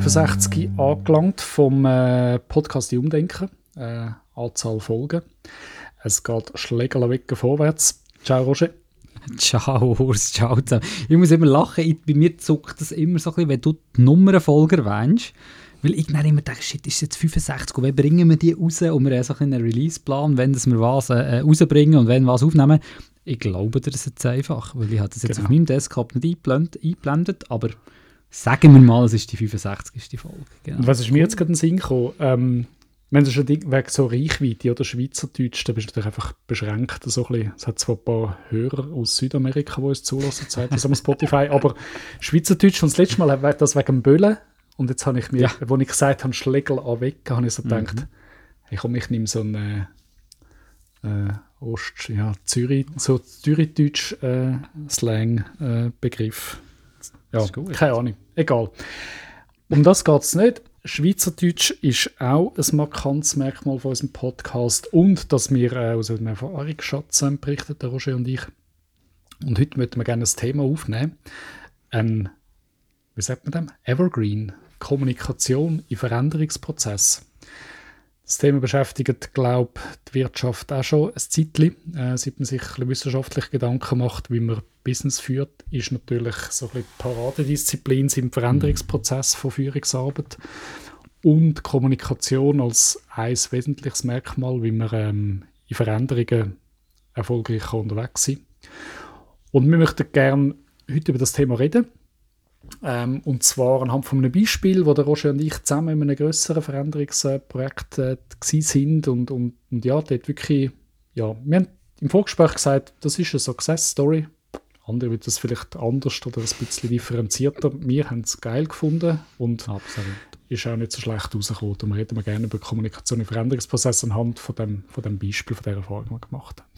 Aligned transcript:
65 0.00 0.70
angelangt 0.78 1.42
vom 1.42 1.84
äh, 1.84 2.38
Podcast 2.38 2.90
Die 2.90 2.96
Umdenken. 2.96 3.50
Äh, 3.76 4.08
Anzahl 4.34 4.80
Folgen. 4.80 5.20
Es 6.02 6.22
geht 6.22 6.50
Schlägerle 6.54 7.10
weg 7.10 7.30
vorwärts. 7.34 8.02
Ciao, 8.24 8.44
Roger. 8.44 8.70
Ciao, 9.36 9.94
Urs, 9.98 10.32
ciao 10.32 10.58
zusammen. 10.58 10.86
Ich 11.06 11.16
muss 11.18 11.30
immer 11.30 11.44
lachen, 11.44 11.84
ich, 11.84 12.00
bei 12.00 12.14
mir 12.14 12.38
zuckt 12.38 12.80
das 12.80 12.92
immer 12.92 13.18
so 13.18 13.30
ein 13.30 13.34
bisschen, 13.34 13.48
wenn 13.50 13.60
du 13.60 13.72
die 13.94 14.00
Nummernfolge 14.00 14.78
erwähnst. 14.78 15.34
Weil 15.82 15.94
ich 15.94 16.06
dann 16.06 16.24
immer 16.24 16.40
denke, 16.40 16.62
shit, 16.62 16.86
ist 16.86 17.02
jetzt 17.02 17.16
65 17.16 17.76
und 17.76 17.84
wann 17.84 17.94
bringen 17.94 18.30
wir 18.30 18.36
die 18.36 18.52
raus? 18.52 18.80
Und 18.80 19.04
wir 19.04 19.14
haben 19.14 19.22
so 19.22 19.34
einen 19.38 19.60
Release-Plan, 19.60 20.38
wenn 20.38 20.54
wir 20.54 20.80
was 20.80 21.10
äh, 21.10 21.40
rausbringen 21.40 21.98
und 21.98 22.06
wenn 22.06 22.26
was 22.26 22.42
aufnehmen. 22.42 22.80
Ich 23.24 23.38
glaube 23.38 23.82
das 23.82 24.06
jetzt 24.06 24.24
einfach, 24.24 24.74
weil 24.74 24.90
ich 24.90 24.98
habe 24.98 25.10
das 25.10 25.22
jetzt 25.22 25.36
genau. 25.36 25.44
auf 25.44 25.50
meinem 25.50 25.66
Desktop 25.66 26.14
nicht 26.14 26.48
eingeblendet, 26.48 27.50
aber 27.50 27.68
sagen 28.30 28.72
wir 28.72 28.80
mal, 28.80 29.04
es 29.04 29.12
ist 29.12 29.32
die 29.32 29.36
65. 29.36 30.20
Folge. 30.20 30.38
Genau. 30.64 30.86
Was 30.86 31.00
ist 31.00 31.10
mir 31.10 31.18
jetzt 31.18 31.36
gerade 31.36 31.48
in 31.48 31.54
den 31.54 31.58
Sinn 31.58 31.76
gekommen? 31.76 32.12
Ähm, 32.18 32.66
wenn 33.12 33.24
du 33.24 33.30
schon 33.32 33.48
wegen 33.48 33.84
so 33.88 34.06
Reichweite 34.06 34.70
oder 34.70 34.84
Schweizerdeutsch, 34.84 35.64
dann 35.64 35.74
bist 35.74 35.88
du 35.88 35.90
natürlich 35.90 36.06
einfach 36.06 36.32
beschränkt. 36.46 37.02
So 37.04 37.26
ein 37.26 37.32
bisschen. 37.32 37.52
Es 37.56 37.66
hat 37.66 37.78
zwar 37.80 37.96
ein 37.96 38.04
paar 38.04 38.38
Hörer 38.50 38.92
aus 38.92 39.16
Südamerika, 39.16 39.80
die 39.80 39.86
uns 39.86 40.04
zulassen, 40.04 40.48
Zeit 40.48 40.72
am 40.84 40.94
Spotify, 40.94 41.48
aber 41.50 41.74
Schweizerdeutsch 42.20 42.82
und 42.84 42.92
das 42.92 42.98
letzte 42.98 43.18
Mal 43.18 43.54
das 43.58 43.74
wegen 43.74 43.86
dem 43.86 44.02
Böllen. 44.02 44.36
Und 44.76 44.90
jetzt 44.90 45.04
habe 45.06 45.18
ich 45.18 45.32
mir, 45.32 45.42
ja. 45.42 45.50
als 45.60 45.80
ich 45.80 45.88
gesagt 45.88 46.22
habe, 46.22 46.32
Schlegel 46.32 46.78
an 46.78 46.86
habe 46.86 47.46
ich 47.46 47.52
so 47.52 47.62
mhm. 47.62 47.68
gedacht, 47.68 48.06
hey, 48.62 48.78
komm, 48.80 48.94
ich 48.94 49.10
nehme 49.10 49.26
so 49.26 49.40
einen 49.40 49.88
äh, 51.02 51.32
Ost, 51.58 52.08
ja, 52.08 52.32
Zürich, 52.44 52.86
so 52.96 53.18
Zürichdeutsch 53.18 54.14
äh. 54.22 54.56
Äh, 55.60 55.90
ja, 57.32 57.46
keine 57.48 57.94
Ahnung, 57.94 58.14
egal. 58.34 58.70
Um 59.68 59.82
das 59.82 60.04
geht 60.04 60.22
es 60.22 60.34
nicht. 60.34 60.62
Schweizerdeutsch 60.84 61.72
ist 61.82 62.10
auch 62.20 62.54
ein 62.56 62.76
markantes 62.76 63.36
Merkmal 63.36 63.78
von 63.78 63.90
unserem 63.90 64.12
Podcast 64.12 64.92
und 64.92 65.32
dass 65.32 65.52
wir 65.52 65.72
äh, 65.72 65.92
aus 65.92 66.10
einem 66.10 66.28
Erfahrungsschatz 66.28 67.22
äh, 67.22 67.30
berichten, 67.32 67.78
der 67.78 67.90
Roger 67.90 68.16
und 68.16 68.26
ich. 68.26 68.40
Und 69.44 69.58
heute 69.58 69.78
möchten 69.78 70.00
wir 70.00 70.04
gerne 70.04 70.24
ein 70.24 70.36
Thema 70.36 70.62
aufnehmen. 70.62 71.18
Ein, 71.90 72.30
wie 73.14 73.22
sagt 73.22 73.44
man 73.44 73.52
dem? 73.52 73.74
Evergreen. 73.84 74.52
Kommunikation 74.78 75.84
im 75.88 75.96
Veränderungsprozess. 75.98 77.29
Das 78.30 78.38
Thema 78.38 78.60
beschäftigt, 78.60 79.34
glaube 79.34 79.72
ich, 79.74 80.04
die 80.04 80.14
Wirtschaft 80.20 80.72
auch 80.72 80.84
schon 80.84 81.08
ein 81.08 81.16
Zeitchen. 81.16 81.96
Äh, 81.96 82.16
seit 82.16 82.38
man 82.38 82.46
sich 82.46 82.62
wissenschaftlich 82.76 83.50
Gedanken 83.50 83.98
macht, 83.98 84.30
wie 84.30 84.38
man 84.38 84.62
Business 84.84 85.18
führt, 85.18 85.64
ist 85.72 85.90
natürlich 85.90 86.36
so 86.36 86.66
ein 86.66 86.70
bisschen 86.74 86.88
Paradedisziplin 86.98 88.06
im 88.14 88.30
Veränderungsprozess 88.30 89.34
von 89.34 89.50
Führungsarbeit 89.50 90.38
und 91.24 91.64
Kommunikation 91.64 92.60
als 92.60 93.02
ein 93.16 93.36
wesentliches 93.50 94.04
Merkmal, 94.04 94.62
wie 94.62 94.70
man 94.70 94.90
ähm, 94.92 95.44
in 95.66 95.74
Veränderungen 95.74 96.56
erfolgreich 97.14 97.72
unterwegs 97.72 98.26
sein 98.26 98.36
kann. 98.36 98.70
Und 99.50 99.68
wir 99.68 99.76
möchten 99.76 100.06
gerne 100.12 100.54
heute 100.88 101.10
über 101.10 101.18
das 101.18 101.32
Thema 101.32 101.56
reden. 101.58 101.88
Ähm, 102.82 103.20
und 103.24 103.42
zwar 103.42 103.82
anhand 103.82 104.06
von 104.06 104.18
einem 104.18 104.32
Beispiel, 104.32 104.86
wo 104.86 104.94
der 104.94 105.04
Roger 105.04 105.30
und 105.30 105.40
ich 105.40 105.62
zusammen 105.62 105.96
in 105.96 106.02
einem 106.02 106.16
größeren 106.16 106.62
Veränderungsprojekt 106.62 107.98
äh, 107.98 108.16
sind 108.42 109.08
und, 109.08 109.30
und, 109.30 109.54
und 109.70 109.84
ja, 109.84 110.00
dort 110.00 110.28
wirklich, 110.28 110.70
ja, 111.14 111.36
wir 111.44 111.56
haben 111.56 111.68
im 112.00 112.10
Vorgespräch 112.10 112.54
gesagt, 112.54 112.94
das 113.00 113.18
ist 113.18 113.34
eine 113.34 113.40
Success 113.40 113.90
Story. 113.90 114.26
Andere 114.86 115.10
würden 115.10 115.22
das 115.24 115.38
vielleicht 115.38 115.76
anders 115.76 116.20
oder 116.26 116.40
ein 116.40 116.42
bisschen 116.42 116.90
differenzierter. 116.90 117.70
Wir 117.80 118.10
haben 118.10 118.22
es 118.22 118.40
geil 118.40 118.66
gefunden 118.66 119.20
und 119.38 119.68
Absolut. 119.68 120.10
ist 120.48 120.66
auch 120.66 120.76
nicht 120.76 120.92
so 120.92 121.00
schlecht 121.00 121.34
rausgekommen. 121.34 121.78
Wir 121.90 121.96
reden 121.96 122.22
gerne 122.24 122.46
über 122.46 122.58
Kommunikation 122.58 123.20
im 123.20 123.26
Veränderungsprozess 123.26 124.02
anhand 124.04 124.38
von 124.38 124.54
dem, 124.56 124.84
von 124.88 125.02
dem 125.02 125.18
Beispiel, 125.18 125.54
von 125.54 125.64
der 125.64 125.74
Erfahrung, 125.74 126.06
die 126.06 126.10
wir 126.10 126.18
gemacht 126.18 126.60
haben. 126.60 126.69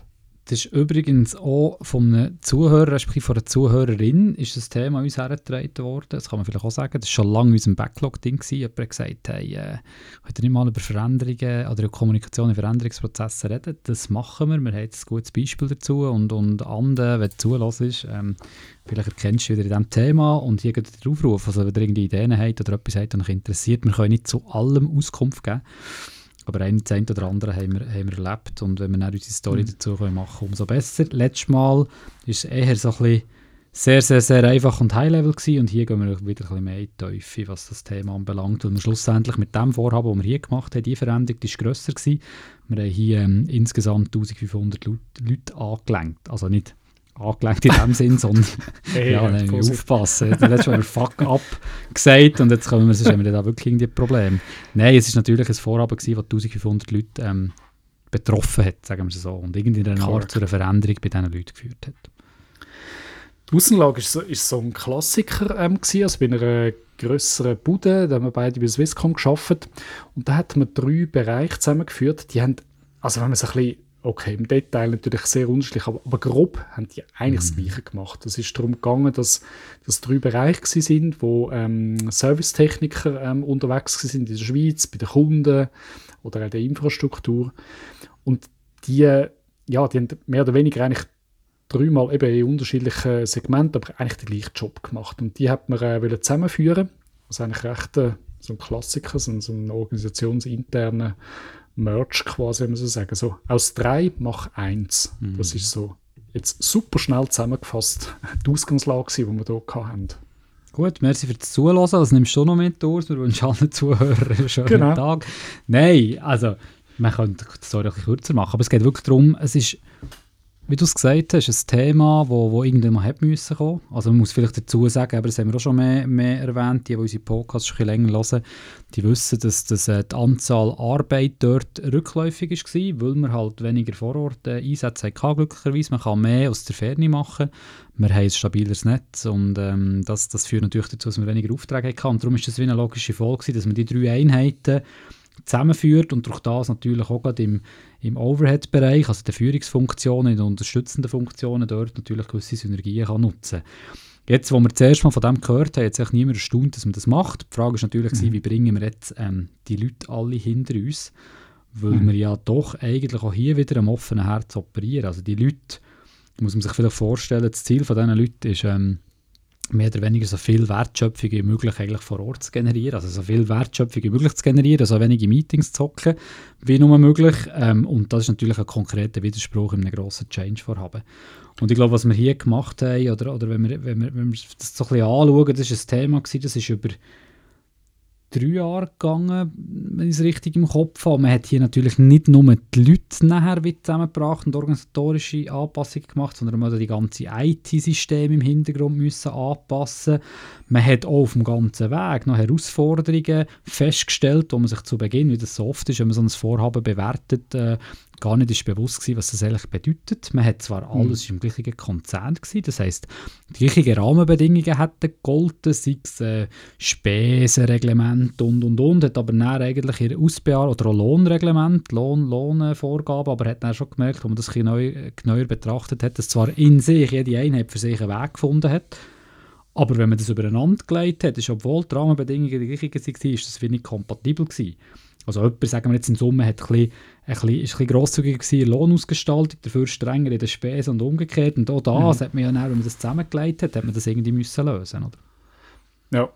Das 0.53 0.67
ist 0.67 0.73
übrigens 0.75 1.35
auch 1.35 1.79
von 1.81 2.15
einem 2.15 2.39
Zuhörer, 2.43 2.93
respektive 2.93 3.25
von 3.25 3.37
einer 3.37 3.47
Zuhörerin, 3.47 4.35
ist 4.35 4.55
das 4.55 4.69
Thema 4.69 5.01
uns 5.01 5.17
hergetragen 5.17 5.79
worden. 5.79 6.05
Das 6.11 6.29
kann 6.29 6.41
man 6.41 6.45
vielleicht 6.45 6.63
auch 6.63 6.71
sagen. 6.71 7.01
Das 7.01 7.09
war 7.09 7.25
schon 7.25 7.33
lange 7.33 7.49
in 7.49 7.53
unserem 7.55 7.75
Backlog-Ding. 7.75 8.39
Jemand 8.51 8.79
hat 8.79 8.91
gesagt, 8.91 9.29
hey, 9.29 9.55
äh, 9.55 9.79
heute 10.29 10.43
nicht 10.43 10.51
mal 10.51 10.69
über 10.69 10.79
Veränderungen 10.79 11.69
oder 11.69 11.89
Kommunikation 11.89 12.51
in 12.51 12.55
Veränderungsprozessen 12.55 13.51
reden. 13.51 13.79
Das 13.85 14.11
machen 14.11 14.51
wir. 14.51 14.59
Wir 14.59 14.73
haben 14.73 14.81
jetzt 14.81 15.07
ein 15.07 15.09
gutes 15.09 15.33
Beispiel 15.33 15.69
dazu. 15.69 16.03
Und, 16.03 16.35
und 16.35 16.67
andere, 16.67 17.19
wenn 17.19 17.31
du 17.31 17.37
zulässt, 17.39 18.07
ähm, 18.11 18.37
vielleicht 18.85 19.09
erkennst 19.09 19.49
du 19.49 19.55
wieder 19.55 19.63
in 19.63 19.69
diesem 19.69 19.89
Thema 19.89 20.37
und 20.37 20.61
hier 20.61 20.75
geht 20.75 21.03
der 21.03 21.13
Aufruf. 21.13 21.47
Also 21.47 21.65
wenn 21.65 21.75
ihr 21.75 21.81
irgendwie 21.81 22.05
Ideen 22.05 22.37
habt 22.37 22.61
oder 22.61 22.75
etwas 22.75 22.97
habt, 22.97 23.15
das 23.15 23.21
euch 23.23 23.31
interessiert, 23.31 23.87
wir 23.87 23.93
können 23.93 24.11
nicht 24.11 24.29
zu 24.29 24.45
allem 24.51 24.99
Auskunft 24.99 25.45
geben. 25.45 25.63
Aber 26.45 26.61
ein, 26.61 26.83
eine 26.89 27.07
oder 27.09 27.27
andere 27.27 27.55
haben 27.55 27.73
wir, 27.73 27.81
haben 27.89 28.11
wir 28.11 28.25
erlebt 28.25 28.63
und 28.63 28.81
wenn 28.81 28.91
wir 28.91 28.99
dann 28.99 29.13
unsere 29.13 29.33
Story 29.33 29.63
mhm. 29.63 29.67
dazu 29.67 29.97
können 29.97 30.15
machen 30.15 30.49
umso 30.49 30.67
besser. 30.67 31.05
Letztes 31.11 31.49
Mal 31.49 31.79
war 31.79 31.89
es 32.27 32.45
eher 32.45 32.77
so 32.77 32.91
ein 32.91 32.97
bisschen 32.99 33.23
sehr, 33.75 34.03
sehr, 34.03 34.21
sehr 34.21 34.45
einfach 34.45 34.83
und 34.83 34.95
High-Level 34.95 35.33
gewesen 35.33 35.61
und 35.61 35.71
hier 35.71 35.87
gehen 35.87 35.99
wir 36.05 36.11
wieder 36.27 36.45
ein 36.45 36.49
bisschen 36.49 36.65
mehr 36.65 36.79
in 36.81 36.87
die 36.87 36.97
Teufel, 36.99 37.49
was 37.49 37.71
das 37.71 37.85
Thema 37.85 38.15
anbelangt. 38.15 38.67
Und 38.67 38.79
schlussendlich 38.81 39.39
mit 39.39 39.55
dem 39.55 39.73
Vorhaben, 39.73 40.09
das 40.09 40.19
wir 40.19 40.25
hier 40.25 40.39
gemacht 40.41 40.75
haben, 40.75 40.83
die 40.83 40.95
Veränderung 40.95 41.41
die 41.41 41.47
ist 41.47 41.59
grösser 41.59 41.95
gewesen. 41.95 42.21
Wir 42.69 42.85
haben 42.85 42.91
hier 42.91 43.21
ähm, 43.21 43.47
insgesamt 43.49 44.09
1500 44.09 44.85
Leute, 44.85 45.01
Leute 45.27 45.57
angelenkt. 45.57 46.31
Also 46.31 46.49
nicht 46.51 46.75
angelegt 47.15 47.65
in 47.65 47.73
dem 47.73 47.95
Sinn, 47.95 48.19
sondern 48.19 48.45
hey, 48.93 49.13
ja, 49.13 49.29
ja 49.29 49.53
aufpassen. 49.59 50.31
Letztes 50.31 50.49
Mal 50.49 50.59
haben 50.59 50.67
wir 50.69 50.83
Fuck 50.83 51.23
up 51.23 51.41
gesagt 51.93 52.41
und 52.41 52.51
jetzt 52.51 52.69
kommen 52.69 52.87
wir, 52.87 52.95
sonst 52.95 53.13
haben 53.13 53.25
wir 53.25 53.33
da 53.33 53.45
wirklich 53.45 53.67
irgendwie 53.67 53.87
Problem. 53.87 54.41
Nein, 54.75 54.95
es 54.95 55.09
ist 55.09 55.15
natürlich 55.15 55.49
ein 55.49 55.55
Vorhaben 55.55 55.97
gewesen, 55.97 56.15
das 56.15 56.25
1500 56.25 56.91
Leute 56.91 57.23
ähm, 57.23 57.53
betroffen 58.11 58.65
hat, 58.65 58.87
sagen 58.87 59.03
wir 59.03 59.09
es 59.09 59.23
so, 59.23 59.33
und 59.35 59.57
irgendwie 59.57 59.81
in 59.81 59.89
einer 59.89 60.07
Art 60.07 60.31
zu 60.31 60.39
einer 60.39 60.49
Veränderung 60.49 60.97
bei 61.01 61.09
diesen 61.09 61.33
Leuten 61.33 61.53
geführt 61.53 61.87
hat. 61.87 61.95
Die 63.51 63.57
Außenlage 63.57 64.01
ist 64.01 64.13
so, 64.13 64.21
ist 64.21 64.49
so 64.49 64.61
ein 64.61 64.73
Klassiker 64.73 65.59
ähm, 65.59 65.81
gewesen, 65.81 66.03
also 66.05 66.19
bei 66.19 66.27
einer 66.27 66.73
grösseren 66.99 67.59
Bude, 67.59 68.09
da 68.09 68.15
haben 68.17 68.25
wir 68.25 68.31
beide 68.31 68.61
bei 68.61 68.67
Swisscom 68.67 69.15
geschafft 69.15 69.69
und 70.15 70.29
da 70.29 70.37
hat 70.37 70.57
man 70.57 70.73
drei 70.73 71.07
Bereiche 71.11 71.59
zusammengeführt, 71.59 72.33
die 72.33 72.41
haben, 72.41 72.57
also 73.01 73.21
wenn 73.21 73.29
man 73.29 73.33
es 73.33 73.45
ein 73.45 73.53
bisschen 73.53 73.77
okay, 74.03 74.35
im 74.35 74.49
Detail 74.49 74.89
natürlich 74.89 75.23
sehr 75.23 75.49
unterschiedlich, 75.49 75.87
aber, 75.87 76.01
aber 76.05 76.19
grob 76.19 76.59
haben 76.71 76.89
die 76.89 77.05
eigentlich 77.17 77.33
mhm. 77.33 77.37
das 77.37 77.57
Gleiche 77.57 77.83
gemacht. 77.83 78.27
Es 78.27 78.39
ist 78.39 78.57
darum 78.57 78.73
gegangen, 78.73 79.13
dass 79.13 79.43
das 79.87 80.01
drei 80.01 80.19
Bereiche 80.19 80.83
sind, 80.83 81.23
wo 81.23 81.51
ähm, 81.53 82.11
Servicetechniker 82.11 83.23
ähm, 83.23 83.45
unterwegs 83.45 84.01
sind 84.01 84.29
in 84.29 84.37
der 84.37 84.43
Schweiz, 84.43 84.87
bei 84.87 84.99
den 84.99 85.09
Kunden 85.09 85.69
oder 86.23 86.45
in 86.45 86.51
der 86.51 86.61
Infrastruktur. 86.61 87.53
Und 88.25 88.47
die, 88.85 88.99
ja, 88.99 89.29
die 89.89 89.99
haben 89.99 90.09
mehr 90.27 90.43
oder 90.43 90.55
weniger 90.55 90.85
eigentlich 90.85 91.07
dreimal 91.69 92.13
eben 92.13 92.35
in 92.35 92.45
unterschiedlichen 92.45 93.27
Segmenten, 93.27 93.83
aber 93.83 93.99
eigentlich 93.99 94.19
den 94.19 94.27
gleichen 94.27 94.53
Job 94.55 94.83
gemacht. 94.83 95.23
Und 95.23 95.39
die 95.39 95.49
hat 95.49 95.69
man 95.69 95.81
äh, 95.81 96.21
zusammenführen. 96.21 96.91
Das 97.29 97.37
ist 97.37 97.41
eigentlich 97.41 97.65
recht 97.65 97.97
äh, 97.97 98.13
so 98.41 98.55
ein 98.55 98.59
Klassiker, 98.59 99.19
so, 99.19 99.41
so 99.41 99.53
ein 99.53 99.71
organisationsinterner 99.71 101.17
Merch 101.75 102.25
quasi, 102.25 102.65
wenn 102.65 102.71
man 102.71 102.77
so 102.77 102.87
sagen. 102.87 103.15
So, 103.15 103.37
aus 103.49 103.75
drei 103.75 104.13
mach 104.19 104.51
eins. 104.55 105.15
Mhm. 105.21 105.39
Das 105.39 105.55
ist 105.55 105.71
so 105.71 105.97
jetzt 106.35 106.63
super 106.63 106.99
schnell 106.99 107.29
zusammengefasst 107.29 108.15
die 108.47 108.51
Ausgangslage, 108.51 109.13
die 109.17 109.27
wir 109.27 109.45
hier 109.45 109.85
hatten. 109.85 110.09
Gut, 110.73 111.03
merci 111.03 111.27
für 111.27 111.35
das 111.35 111.53
Zuhören. 111.53 111.89
Das 111.91 112.13
nimmst 112.13 112.35
du 112.35 112.45
noch 112.45 112.57
mit 112.57 112.83
aus. 112.83 113.09
Wir 113.09 113.19
wünschen 113.19 113.45
allen 113.45 113.71
Zuhörern 113.71 114.37
einen 114.39 114.49
schönen 114.49 114.69
genau. 114.69 114.95
Tag. 114.95 115.27
Nein, 115.67 116.19
also, 116.23 116.57
man 116.97 117.13
könnte 117.13 117.45
die 117.45 117.67
Story 117.67 117.89
ein 117.89 117.95
bisschen 117.95 118.05
kürzer 118.05 118.35
machen, 118.35 118.55
aber 118.55 118.63
es 118.63 118.71
geht 118.71 118.83
wirklich 118.83 119.05
darum, 119.05 119.37
es 119.39 119.55
ist 119.55 119.77
wie 120.69 120.77
du 120.77 120.85
es 120.85 120.95
gesagt 120.95 121.35
hast, 121.35 121.49
ein 121.49 121.67
Thema, 121.67 122.29
wo, 122.29 122.53
wo 122.53 122.63
irgendwann 122.63 123.03
hat 123.03 123.21
müssen 123.21 123.57
kommen. 123.57 123.81
Also 123.91 124.11
man 124.11 124.21
muss 124.21 124.33
vielleicht 124.33 124.57
dazu 124.57 124.89
sagen, 124.89 125.17
aber 125.17 125.27
das 125.27 125.39
haben 125.39 125.49
wir 125.49 125.57
auch 125.57 125.61
schon 125.61 125.77
mehr, 125.77 126.07
mehr 126.07 126.41
erwähnt, 126.41 126.89
die, 126.89 126.93
die 126.93 126.97
unsere 126.97 127.23
Podcasts 127.23 127.67
schon 127.67 127.79
ein 127.81 127.87
länger 127.87 128.13
hören, 128.13 128.43
die 128.95 129.03
wissen, 129.03 129.41
dass, 129.41 129.65
dass 129.65 129.89
äh, 129.89 130.05
die 130.05 130.15
Anzahl 130.15 130.75
Arbeit 130.79 131.35
dort 131.41 131.81
rückläufig 131.81 132.51
war, 132.51 133.01
weil 133.01 133.15
man 133.17 133.33
halt 133.33 133.63
weniger 133.63 133.93
vor 133.93 134.15
Ort 134.15 134.47
äh, 134.47 134.59
Einsätze 134.59 135.09
hatte, 135.09 135.35
glücklicherweise. 135.35 135.91
Man 135.91 136.01
kann 136.01 136.21
mehr 136.21 136.51
aus 136.51 136.65
der 136.65 136.77
Ferne 136.77 137.09
machen. 137.09 137.51
Wir 137.97 138.09
haben 138.09 138.23
ein 138.23 138.31
stabileres 138.31 138.85
Netz 138.85 139.27
und 139.27 139.59
ähm, 139.59 140.03
das, 140.05 140.29
das 140.29 140.47
führt 140.47 140.63
natürlich 140.63 140.89
dazu, 140.89 141.09
dass 141.09 141.19
wir 141.19 141.27
weniger 141.27 141.53
Aufträge 141.53 141.89
hatten. 141.89 142.07
Und 142.07 142.23
darum 142.23 142.37
ist 142.37 142.47
das 142.47 142.59
wie 142.59 142.63
eine 142.63 142.75
logische 142.75 143.13
Folge, 143.13 143.53
dass 143.53 143.67
man 143.67 143.75
die 143.75 143.85
drei 143.85 144.13
Einheiten 144.13 144.83
zusammenführt 145.45 146.13
und 146.13 146.27
durch 146.27 146.41
das 146.41 146.69
natürlich 146.69 147.11
auch 147.11 147.23
gerade 147.23 147.43
im, 147.43 147.63
im 148.01 148.17
Overhead-Bereich, 148.17 149.09
also 149.09 149.23
der 149.25 149.35
Führungsfunktionen, 149.35 150.33
in 150.33 150.39
den 150.39 150.47
unterstützenden 150.47 151.09
Funktionen, 151.09 151.69
dort 151.69 151.97
natürlich 151.97 152.29
gewisse 152.29 152.57
Synergien 152.57 153.07
kann 153.07 153.21
nutzen 153.21 153.63
Jetzt, 154.29 154.53
wo 154.53 154.61
wir 154.61 154.69
zuerst 154.71 155.03
mal 155.03 155.11
von 155.11 155.21
dem 155.21 155.41
gehört 155.41 155.77
haben, 155.77 155.87
hat 155.87 155.97
sich 155.97 156.13
niemand 156.13 156.37
erstaunt, 156.37 156.77
dass 156.77 156.85
man 156.85 156.93
das 156.93 157.09
macht. 157.09 157.43
Die 157.43 157.55
Frage 157.55 157.75
ist 157.75 157.83
natürlich, 157.83 158.13
mhm. 158.13 158.33
wie 158.33 158.41
bringen 158.41 158.75
wir 158.77 158.83
jetzt 158.87 159.15
ähm, 159.19 159.49
die 159.67 159.77
Leute 159.77 160.09
alle 160.09 160.37
hinter 160.37 160.75
uns, 160.75 161.13
weil 161.73 161.93
mhm. 161.93 162.07
wir 162.07 162.15
ja 162.15 162.37
doch 162.37 162.77
eigentlich 162.77 163.21
auch 163.23 163.35
hier 163.35 163.57
wieder 163.57 163.79
am 163.79 163.89
offenen 163.89 164.25
Herz 164.25 164.55
operieren. 164.55 165.07
Also 165.07 165.23
die 165.23 165.35
Leute, 165.35 165.81
muss 166.41 166.55
man 166.55 166.63
sich 166.63 166.73
vielleicht 166.73 166.95
vorstellen, 166.95 167.51
das 167.51 167.65
Ziel 167.65 167.85
von 167.85 167.97
diesen 167.97 168.17
Leuten 168.17 168.49
ist, 168.49 168.65
ähm, 168.65 168.99
mehr 169.71 169.89
oder 169.89 170.03
weniger 170.03 170.27
so 170.27 170.37
viel 170.37 170.69
Wertschöpfung 170.69 171.31
wie 171.31 171.43
möglich 171.43 171.79
eigentlich 171.79 172.03
vor 172.03 172.21
Ort 172.21 172.43
zu 172.43 172.51
generieren, 172.51 172.95
also 172.95 173.09
so 173.09 173.23
viel 173.23 173.49
Wertschöpfung 173.49 174.03
wie 174.03 174.11
möglich 174.11 174.35
zu 174.35 174.43
generieren, 174.43 174.85
so 174.87 175.01
wenige 175.01 175.29
Meetings 175.29 175.73
zu 175.73 175.85
zocken 175.85 176.15
wie 176.61 176.79
nur 176.79 176.99
möglich 176.99 177.37
ähm, 177.55 177.87
und 177.87 178.13
das 178.13 178.25
ist 178.25 178.29
natürlich 178.29 178.59
ein 178.59 178.67
konkreter 178.67 179.23
Widerspruch 179.23 179.73
in 179.73 179.81
einem 179.81 179.93
grossen 179.93 180.29
Change-Vorhaben. 180.29 181.03
Und 181.61 181.71
ich 181.71 181.77
glaube, 181.77 181.93
was 181.93 182.07
wir 182.07 182.15
hier 182.15 182.35
gemacht 182.35 182.83
haben, 182.83 183.11
oder, 183.11 183.35
oder 183.35 183.49
wenn, 183.49 183.69
wir, 183.69 183.85
wenn, 183.85 184.01
wir, 184.01 184.15
wenn 184.15 184.33
wir 184.33 184.39
das 184.59 184.77
so 184.77 184.85
ein 184.85 184.89
bisschen 184.89 185.07
anschauen, 185.07 185.55
das 185.55 185.71
war 185.71 185.77
ein 185.77 186.01
Thema, 186.01 186.21
gewesen, 186.21 186.41
das 186.43 186.57
ist 186.57 186.69
über 186.69 186.89
drei 188.33 188.47
Jahre 188.47 188.87
gegangen, 188.87 189.53
wenn 189.55 190.09
ich 190.09 190.17
es 190.17 190.23
richtig 190.23 190.57
im 190.57 190.67
Kopf 190.67 191.05
habe. 191.05 191.23
Man 191.23 191.31
hat 191.31 191.47
hier 191.47 191.61
natürlich 191.61 191.99
nicht 191.99 192.29
nur 192.29 192.57
die 192.75 192.83
Leute 192.83 193.27
nachher 193.27 193.63
zusammengebracht 193.83 194.47
und 194.47 194.57
organisatorische 194.57 195.53
Anpassungen 195.53 196.09
gemacht, 196.09 196.37
sondern 196.37 196.59
man 196.59 196.73
hat 196.73 196.81
die 196.81 196.87
ganze 196.87 197.25
IT-Systeme 197.25 198.35
im 198.35 198.41
Hintergrund 198.41 198.97
müssen 198.97 199.33
anpassen. 199.33 200.19
Man 200.69 200.85
hat 200.85 201.05
auch 201.05 201.23
auf 201.23 201.35
dem 201.35 201.45
ganzen 201.45 201.91
Weg 201.91 202.27
noch 202.27 202.39
Herausforderungen 202.39 203.47
festgestellt, 203.65 204.53
wo 204.53 204.59
man 204.59 204.69
sich 204.69 204.83
zu 204.83 204.99
Beginn, 204.99 205.31
wie 205.31 205.39
das 205.39 205.55
so 205.55 205.69
oft 205.69 205.89
ist, 205.89 206.01
wenn 206.01 206.09
man 206.09 206.15
so 206.15 206.23
ein 206.23 206.29
Vorhaben 206.29 206.83
bewertet, 206.83 207.55
äh, 207.55 207.77
gar 208.23 208.37
nicht 208.37 208.53
ist 208.53 208.65
bewusst 208.65 209.01
gewesen, 209.01 209.19
was 209.19 209.33
das 209.33 209.43
eigentlich 209.43 209.67
bedeutet. 209.69 210.33
Man 210.33 210.45
hat 210.45 210.63
zwar 210.63 210.83
mhm. 210.83 211.01
alles 211.01 211.29
mhm. 211.29 211.35
im 211.35 211.41
gleichen 211.41 211.77
Konzern 211.77 212.35
gewesen, 212.35 212.63
das 212.63 212.79
heißt, 212.79 213.09
die 213.51 213.67
gleichen 213.67 213.95
Rahmenbedingungen 213.95 214.79
hätten 214.79 215.01
gegolten, 215.01 215.73
sei 215.73 215.99
es 216.03 216.21
äh, 216.21 216.47
Spesenreglement 216.79 218.41
und 218.41 218.63
und 218.63 218.79
und, 218.79 219.05
hat 219.05 219.19
aber 219.19 219.33
dann 219.33 219.43
eigentlich 219.43 220.01
ihr 220.01 220.19
Ausbear 220.19 220.71
oder 220.71 220.87
auch 220.87 220.95
Lohnreglement, 220.95 221.91
Lohn, 221.91 222.29
Lohnvorgaben, 222.29 223.33
aber 223.33 223.51
hat 223.51 223.65
dann 223.65 223.75
schon 223.75 223.91
gemerkt, 223.91 224.19
als 224.19 224.25
man 224.25 224.37
das 224.37 224.55
ein 224.55 224.65
neu, 224.65 225.11
genauer 225.17 225.45
betrachtet 225.47 226.05
hat, 226.05 226.17
dass 226.19 226.29
zwar 226.29 226.57
in 226.57 226.79
sich 226.79 227.11
jede 227.11 227.37
Einheit 227.37 227.73
für 227.73 227.79
sich 227.79 228.01
einen 228.01 228.11
Weg 228.11 228.35
gefunden 228.35 228.71
hat, 228.71 228.97
aber 229.75 229.97
wenn 229.97 230.11
man 230.11 230.19
das 230.19 230.29
übereinander 230.29 230.85
gelegt 230.87 231.25
hat, 231.25 231.39
ist, 231.39 231.51
obwohl 231.51 231.85
die 231.85 231.95
Rahmenbedingungen 231.95 232.61
die 232.61 232.67
gleichen 232.67 232.93
waren, 232.95 233.33
ist 233.33 233.47
das 233.47 233.63
wenig 233.63 233.83
kompatibel 233.83 234.47
gewesen. 234.47 234.77
Also 235.27 235.43
jemand, 235.43 235.69
sagen 235.69 235.91
wir 235.91 235.95
jetzt 235.95 236.09
in 236.09 236.17
Summe, 236.17 236.45
hat 236.45 236.61
ein 236.61 236.67
bisschen, 236.67 236.93
ein 237.27 237.35
bisschen, 237.35 237.49
ist 237.49 237.55
ein 237.55 237.61
bisschen 237.61 237.87
grosszügiger 237.87 238.53
in 238.53 238.59
der 238.59 238.69
Lohnausgestaltung, 238.69 239.61
dafür 239.63 239.87
strenger 239.87 240.33
in 240.33 240.39
den 240.39 240.49
Spesen 240.49 240.91
und 240.91 241.03
umgekehrt. 241.03 241.57
Und 241.57 241.71
auch 241.71 241.81
das 241.81 242.21
mhm. 242.21 242.25
hat 242.25 242.35
man 242.35 242.43
ja 242.43 242.53
dann, 242.53 242.65
wenn 242.65 242.73
man 242.73 242.85
das 242.85 242.99
zusammengelegt 242.99 243.63
hat, 243.63 243.77
hat 243.77 243.85
man 243.85 243.95
das 243.95 244.07
irgendwie 244.07 244.33
müssen 244.33 244.67
lösen 244.67 245.05
oder? 245.05 245.19
Ja, 246.13 246.29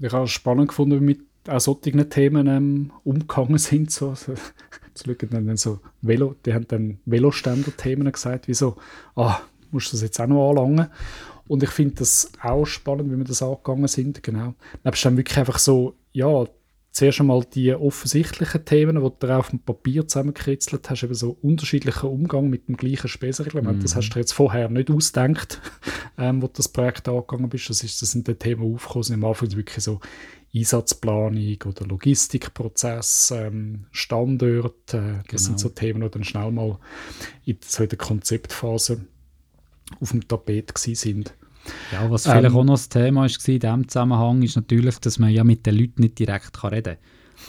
ich 0.00 0.12
habe 0.12 0.24
es 0.24 0.30
spannend 0.30 0.68
gefunden, 0.68 1.00
wie 1.00 1.04
mit 1.04 1.20
auch 1.48 1.60
solchen 1.60 2.08
Themen 2.10 2.46
ähm, 2.46 2.92
umgegangen 3.04 3.58
sind. 3.58 3.90
So. 3.90 4.10
Also, 4.10 4.32
jetzt 4.86 5.04
schauen 5.04 5.46
dann 5.46 5.56
so 5.56 5.80
Velo, 6.02 6.36
die 6.44 6.54
haben 6.54 6.68
dann 6.68 6.98
Veloständer-Themen 7.06 8.12
gesagt, 8.12 8.48
wie 8.48 8.54
so, 8.54 8.76
ah, 9.16 9.40
musst 9.70 9.88
du 9.88 9.96
das 9.96 10.02
jetzt 10.02 10.20
auch 10.20 10.26
noch 10.26 10.50
anlangen? 10.50 10.88
Und 11.48 11.62
ich 11.62 11.70
finde 11.70 11.96
das 11.96 12.30
auch 12.42 12.66
spannend, 12.66 13.10
wie 13.10 13.16
wir 13.16 13.24
das 13.24 13.42
angegangen 13.42 13.88
sind, 13.88 14.22
genau. 14.22 14.54
Nebst 14.84 15.04
dann 15.04 15.16
wirklich 15.16 15.38
einfach 15.38 15.58
so, 15.58 15.94
ja, 16.12 16.44
zuerst 16.98 17.20
einmal 17.20 17.44
die 17.44 17.72
offensichtlichen 17.72 18.64
Themen, 18.64 19.00
die 19.00 19.10
du 19.20 19.38
auf 19.38 19.50
dem 19.50 19.60
Papier 19.60 20.08
zusammengekritzelt 20.08 20.90
hast, 20.90 21.04
eben 21.04 21.14
so 21.14 21.38
unterschiedlicher 21.42 22.10
Umgang 22.10 22.50
mit 22.50 22.66
dem 22.66 22.76
gleichen 22.76 23.06
Spesenreglement. 23.06 23.78
Mm. 23.78 23.82
Das 23.82 23.94
hast 23.94 24.10
du 24.10 24.18
jetzt 24.18 24.32
vorher 24.32 24.68
nicht 24.68 24.90
ausgedacht, 24.90 25.60
ähm, 26.18 26.42
wo 26.42 26.48
du 26.48 26.54
das 26.54 26.68
Projekt 26.68 27.08
angegangen 27.08 27.48
bist. 27.48 27.70
Das, 27.70 27.84
ist, 27.84 28.02
das 28.02 28.10
sind 28.10 28.26
die 28.26 28.34
Themen 28.34 28.74
aufgekommen, 28.74 29.04
sind 29.04 29.22
am 29.22 29.30
Anfang 29.30 29.52
wirklich 29.52 29.84
so 29.84 30.00
Einsatzplanung 30.52 31.58
oder 31.66 31.86
Logistikprozess, 31.86 33.32
ähm, 33.36 33.86
Standort. 33.92 34.92
Äh, 34.92 35.18
das 35.18 35.26
genau. 35.28 35.38
sind 35.38 35.60
so 35.60 35.68
Themen, 35.68 36.00
die 36.00 36.10
dann 36.10 36.24
schnell 36.24 36.50
mal 36.50 36.80
in, 37.44 37.58
so 37.64 37.84
in 37.84 37.90
der 37.90 37.98
Konzeptphase 37.98 39.06
auf 40.00 40.10
dem 40.10 40.26
Tapet 40.26 40.76
sind. 40.76 41.32
Ja, 41.92 42.10
was 42.10 42.24
vielleicht 42.24 42.44
ähm, 42.44 42.56
auch 42.56 42.64
noch 42.64 42.74
das 42.74 42.88
Thema 42.88 43.22
war 43.22 43.28
in 43.28 43.60
diesem 43.60 43.88
Zusammenhang, 43.88 44.42
ist 44.42 44.56
natürlich, 44.56 44.98
dass 44.98 45.18
man 45.18 45.30
ja 45.30 45.44
mit 45.44 45.66
den 45.66 45.76
Leuten 45.76 46.02
nicht 46.02 46.18
direkt 46.18 46.62
reden 46.64 46.82
kann. 46.84 46.96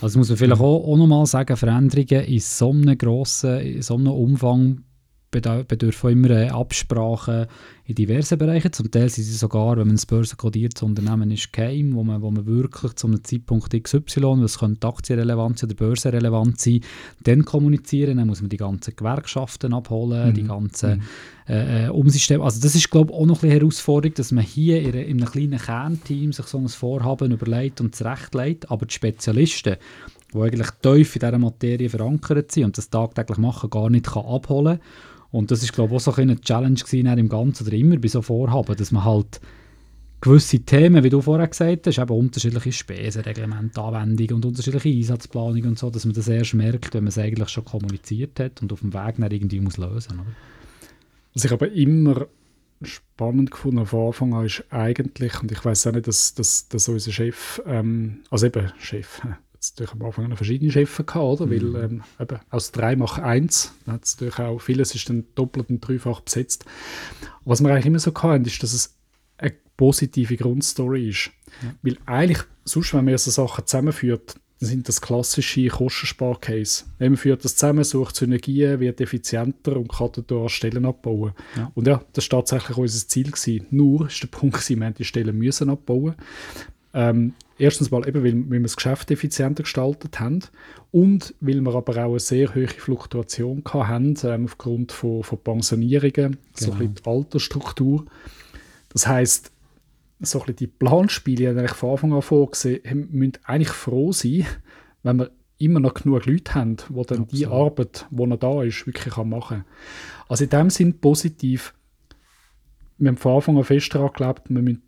Also 0.02 0.20
muss 0.20 0.30
man 0.30 0.38
vielleicht 0.38 0.62
auch, 0.62 0.88
auch 0.88 0.98
nochmal 0.98 1.26
sagen, 1.26 1.58
Veränderungen 1.58 2.26
in 2.26 2.40
so 2.40 2.72
einem 2.72 2.98
grossen, 2.98 3.60
in 3.60 3.82
so 3.82 3.96
einem 3.96 4.08
Umfang 4.08 4.84
bedürfen 5.32 6.10
immer 6.12 6.30
äh, 6.32 6.50
Absprachen 6.50 7.48
in 7.86 7.96
diversen 7.96 8.38
Bereichen. 8.38 8.72
Zum 8.72 8.92
Teil 8.92 9.10
sind 9.10 9.24
sie 9.24 9.34
sogar, 9.34 9.78
wenn 9.78 9.88
man 9.88 9.96
ein 9.96 10.08
börsenkodiertes 10.08 10.84
Unternehmen 10.84 11.32
ist, 11.32 11.52
geheim, 11.52 11.96
wo 11.96 12.04
man, 12.04 12.22
wo 12.22 12.30
man 12.30 12.46
wirklich 12.46 12.94
zu 12.94 13.08
einem 13.08 13.24
Zeitpunkt 13.24 13.72
XY, 13.72 14.38
das 14.42 14.60
könnte 14.60 14.88
aktienrelevant 14.88 15.64
oder 15.64 15.74
börsenrelevant 15.74 16.60
sein, 16.60 16.82
dann 17.24 17.46
kommunizieren. 17.46 18.18
Dann 18.18 18.28
muss 18.28 18.42
man 18.42 18.50
die 18.50 18.58
ganzen 18.58 18.96
Gewerkschaften 18.96 19.74
abholen, 19.74 20.30
mhm. 20.30 20.34
die 20.36 20.44
ganzen 20.44 20.98
mhm. 20.98 21.04
äh, 21.48 21.86
äh 21.86 21.90
Umsysteme. 21.90 22.44
Also 22.44 22.62
das 22.62 22.76
ist, 22.76 22.92
glaube 22.92 23.12
ich, 23.12 23.20
auch 23.20 23.26
noch 23.26 23.42
eine 23.42 23.54
Herausforderung, 23.54 24.16
dass 24.16 24.32
man 24.32 24.44
hier 24.44 24.82
in, 24.82 24.94
in 24.94 25.18
einem 25.18 25.32
kleinen 25.32 25.60
Kernteam 25.60 26.32
sich 26.32 26.46
so 26.46 26.60
ein 26.60 26.68
Vorhaben 26.68 27.32
überlegt 27.32 27.82
und 27.82 27.96
zurechtlegt, 27.96 28.70
aber 28.70 28.86
die 28.86 28.94
Spezialisten, 28.94 29.78
die 30.32 30.38
eigentlich 30.38 30.70
tief 30.82 31.16
in 31.16 31.20
dieser 31.22 31.38
Materie 31.40 31.90
verankert 31.90 32.52
sind 32.52 32.66
und 32.66 32.78
das 32.78 32.92
tagtäglich 32.92 33.40
machen, 33.40 33.72
gar 33.72 33.90
nicht 33.90 34.06
kann 34.06 34.26
abholen 34.26 34.78
kann 34.78 34.88
und 35.32 35.52
das 35.52 35.64
ist, 35.64 35.74
glaube 35.74 35.94
ich, 35.94 35.98
auch 35.98 36.14
so 36.14 36.22
eine 36.22 36.40
Challenge 36.40 36.80
gewesen, 36.80 37.06
im 37.06 37.30
Ganzen 37.30 37.68
oder 37.68 37.76
immer 37.76 37.98
bei 37.98 38.08
so 38.08 38.22
Vorhaben, 38.22 38.76
dass 38.76 38.92
man 38.92 39.04
halt 39.04 39.40
gewisse 40.22 40.60
Themen, 40.60 41.04
wie 41.04 41.10
du 41.10 41.22
vorher 41.22 41.48
gesagt 41.48 41.88
hast, 41.88 41.98
eben 41.98 42.14
unterschiedliche 42.14 42.72
Spesenreglemente, 42.72 43.82
Anwendungen 43.82 44.34
und 44.34 44.46
unterschiedliche 44.46 44.90
Einsatzplanungen 44.90 45.70
und 45.70 45.80
so, 45.80 45.90
dass 45.90 46.06
man 46.06 46.14
das 46.14 46.28
erst 46.28 46.56
merkt, 46.56 46.94
wenn 46.94 47.04
man 47.04 47.10
es 47.10 47.18
eigentlich 47.18 47.50
schon 47.50 47.66
kommuniziert 47.66 48.40
hat 48.40 48.62
und 48.62 48.74
auf 48.74 48.82
dem 48.82 48.94
Weg 48.94 49.16
dann 49.18 49.32
irgendwie 49.32 49.60
muss 49.60 49.78
lösen 49.78 50.18
muss. 50.18 50.26
Was 51.34 51.46
ich 51.46 51.52
aber 51.52 51.72
immer 51.72 52.28
spannend 52.82 53.52
gefunden 53.52 53.86
von 53.86 54.08
Anfang 54.08 54.34
an 54.34 54.46
ist 54.46 54.64
eigentlich, 54.72 55.42
und 55.42 55.52
ich 55.52 55.64
weiß 55.64 55.88
auch 55.88 55.92
nicht, 55.94 56.08
dass, 56.08 56.34
dass, 56.34 56.68
dass 56.70 56.88
unser 56.88 57.12
Chef, 57.12 57.62
ähm, 57.66 58.22
also 58.30 58.48
eben 58.48 58.72
Chef, 58.80 59.22
es 59.62 59.72
natürlich 59.72 59.94
am 59.94 60.02
Anfang 60.04 60.36
verschiedene 60.36 60.72
Chefs 60.72 60.98
gehabt, 60.98 61.16
oder? 61.16 61.46
Mhm. 61.46 61.52
Weil 61.52 61.84
ähm, 61.84 62.04
eben, 62.20 62.40
aus 62.50 62.72
drei 62.72 62.96
macht 62.96 63.22
eins. 63.22 63.74
Da 63.86 63.94
natürlich 63.94 64.40
auch, 64.40 64.60
vieles 64.60 64.96
ist 64.96 65.10
dann 65.10 65.26
doppelt 65.36 65.70
und 65.70 65.82
dreifach 65.82 66.22
besetzt. 66.22 66.66
Was 67.46 67.62
wir 67.62 67.70
eigentlich 67.70 67.86
immer 67.86 68.00
so 68.00 68.14
hatten, 68.14 68.46
ist, 68.46 68.62
dass 68.64 68.74
es 68.74 68.96
eine 69.38 69.54
positive 69.78 70.38
Grundstory 70.38 71.10
ist. 71.10 71.32
Ja. 71.64 71.74
Weil 71.82 71.98
eigentlich, 72.06 72.44
sonst, 72.64 72.94
wenn 72.94 73.06
man 73.06 73.18
so 73.18 73.32
Sachen 73.32 73.66
zusammenführt, 73.66 74.36
dann 74.60 74.70
sind 74.70 74.88
das 74.90 75.00
klassische 75.00 75.68
Kostensparcase. 75.68 76.84
Man 77.00 77.16
führt 77.16 77.46
das 77.46 77.56
zusammen, 77.56 77.86
sucht 77.86 78.18
Synergien, 78.18 78.82
wird 78.82 79.00
effizienter 79.00 79.78
und 79.78 79.90
kann 79.90 80.10
dadurch 80.14 80.54
Stellen 80.54 80.86
abbauen. 80.86 81.34
Ja. 81.56 81.72
Und 81.76 81.88
ja, 81.88 82.04
das 82.12 82.30
war 82.32 82.40
tatsächlich 82.40 82.78
unser 82.78 83.08
Ziel. 83.08 83.32
Gewesen. 83.32 83.68
Nur 83.72 84.08
ist 84.08 84.22
der 84.22 84.28
Punkt, 84.28 84.56
gewesen, 84.56 84.80
wir 84.80 84.88
haben 84.88 84.96
die 84.96 85.06
Stellen 85.06 85.38
müssen 85.38 85.70
abbauen. 85.70 86.16
Ähm, 86.94 87.34
Erstens 87.60 87.92
mal 87.92 88.08
eben, 88.08 88.24
weil, 88.24 88.34
weil 88.50 88.60
wir 88.60 88.62
das 88.62 88.78
Geschäft 88.78 89.12
effizienter 89.12 89.64
gestaltet 89.64 90.20
haben 90.20 90.40
und 90.92 91.36
weil 91.42 91.60
wir 91.60 91.76
aber 91.76 91.92
auch 92.06 92.12
eine 92.12 92.20
sehr 92.20 92.56
hohe 92.56 92.68
Fluktuation 92.68 93.62
hatten 93.66 94.18
ähm, 94.24 94.46
aufgrund 94.46 94.94
von, 94.94 95.24
von 95.24 95.38
Pensionierungen, 95.40 96.14
genau. 96.14 96.38
so 96.54 96.72
ein 96.72 96.78
bisschen 96.78 96.96
die 96.96 97.06
Altersstruktur. 97.06 98.06
Das 98.88 99.08
heisst, 99.08 99.52
so 100.22 100.40
ein 100.40 100.46
bisschen 100.46 100.56
die 100.56 100.68
Planspiele, 100.68 101.54
die 101.54 101.60
eigentlich 101.60 101.74
von 101.74 101.92
Anfang 101.92 102.14
an 102.14 102.22
vorgesehen 102.22 102.82
haben, 102.90 103.10
müssen 103.12 103.34
eigentlich 103.44 103.70
froh 103.70 104.14
sein, 104.14 104.46
wenn 105.04 105.18
wir 105.18 105.32
immer 105.58 105.82
noch 105.82 105.94
genug 105.94 106.26
Leute 106.26 106.56
haben, 106.56 106.78
die 106.78 106.94
dann 106.94 107.02
Absolut. 107.02 107.32
die 107.34 107.46
Arbeit, 107.46 108.06
die 108.10 108.26
noch 108.26 108.38
da 108.38 108.64
ist, 108.64 108.88
wirklich 108.88 109.16
machen 109.18 109.48
können. 109.48 109.66
Also 110.30 110.46
in 110.46 110.50
dem 110.50 110.70
Sinn 110.70 111.00
positiv, 111.00 111.74
wir 112.98 113.10
haben 113.10 113.18
von 113.18 113.36
Anfang 113.36 113.58
an 113.58 113.64
fest 113.66 113.94
daran 113.94 114.08
geglaubt, 114.08 114.50
wir 114.50 114.62
müssen 114.62 114.84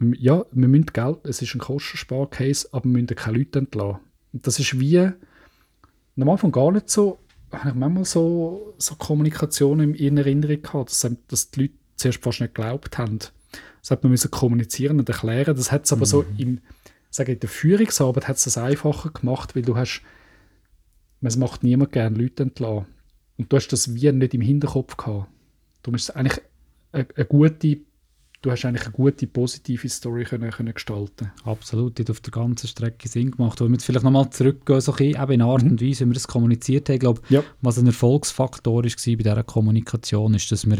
ja, 0.00 0.44
wir 0.50 0.68
müssen 0.68 0.86
Geld, 0.86 1.18
es 1.24 1.42
ist 1.42 1.54
ein 1.54 1.60
Kostensparcase, 1.60 2.68
aber 2.72 2.84
wir 2.84 2.92
müssen 2.92 3.14
keine 3.14 3.38
Leute 3.38 3.60
entlassen. 3.60 4.00
Und 4.32 4.46
das 4.46 4.58
ist 4.58 4.78
wie 4.80 4.98
am 4.98 6.28
Anfang 6.28 6.52
gar 6.52 6.72
nicht 6.72 6.90
so, 6.90 7.18
habe 7.52 7.70
ich 7.70 7.74
manchmal 7.74 8.04
so, 8.04 8.74
so 8.78 8.94
Kommunikation 8.94 9.94
in 9.94 10.16
Erinnerung 10.16 10.62
gehabt, 10.62 10.90
dass, 10.90 11.10
dass 11.28 11.50
die 11.50 11.62
Leute 11.62 11.74
zuerst 11.96 12.22
fast 12.22 12.40
nicht 12.40 12.54
geglaubt 12.54 12.98
haben. 12.98 13.18
Das 13.18 13.90
hat 13.90 14.02
man 14.02 14.10
müssen 14.10 14.30
kommunizieren 14.30 14.98
und 14.98 15.08
erklären. 15.08 15.56
Das 15.56 15.72
hat 15.72 15.84
es 15.84 15.92
aber 15.92 16.02
mhm. 16.02 16.06
so 16.06 16.24
im, 16.38 16.60
sage 17.10 17.32
in 17.32 17.40
der 17.40 17.48
Führungsarbeit 17.48 18.28
hat 18.28 18.36
es 18.36 18.44
das 18.44 18.58
einfacher 18.58 19.10
gemacht, 19.10 19.56
weil 19.56 19.62
du 19.62 19.76
hast, 19.76 20.02
es 21.22 21.36
macht 21.36 21.62
niemand 21.62 21.92
gerne 21.92 22.16
Leute 22.16 22.44
entlassen. 22.44 22.86
Und 23.36 23.52
du 23.52 23.56
hast 23.56 23.68
das 23.68 23.94
wie 23.94 24.12
nicht 24.12 24.34
im 24.34 24.40
Hinterkopf 24.40 24.96
gehabt. 24.96 25.28
Du 25.82 25.90
musst 25.90 26.14
eigentlich 26.14 26.40
eine, 26.92 27.06
eine 27.16 27.26
gute 27.26 27.80
du 28.42 28.50
hast 28.50 28.64
eigentlich 28.64 28.84
eine 28.84 28.92
gute, 28.92 29.26
positive 29.26 29.88
Story 29.88 30.24
können, 30.24 30.50
können 30.50 30.74
gestalten 30.74 31.30
Absolut, 31.44 31.98
die 31.98 32.02
hat 32.02 32.10
auf 32.10 32.20
der 32.20 32.32
ganzen 32.32 32.66
Strecke 32.68 33.08
Sinn 33.08 33.32
gemacht. 33.32 33.60
Wenn 33.60 33.68
wir 33.68 33.74
jetzt 33.74 33.84
vielleicht 33.84 34.04
nochmal 34.04 34.30
zurückgehen, 34.30 34.80
so 34.80 34.94
ein 34.94 35.06
eben 35.06 35.32
in 35.32 35.42
Art 35.42 35.62
mhm. 35.62 35.72
und 35.72 35.82
Weise, 35.82 36.04
wie 36.04 36.10
wir 36.10 36.14
das 36.14 36.28
kommuniziert 36.28 36.88
haben, 36.88 36.94
ich 36.94 37.00
glaube, 37.00 37.20
ja. 37.28 37.42
was 37.60 37.78
ein 37.78 37.86
Erfolgsfaktor 37.86 38.76
war 38.76 38.82
bei 38.82 39.14
dieser 39.14 39.42
Kommunikation, 39.44 40.34
ist, 40.34 40.50
dass 40.50 40.68
wir 40.68 40.78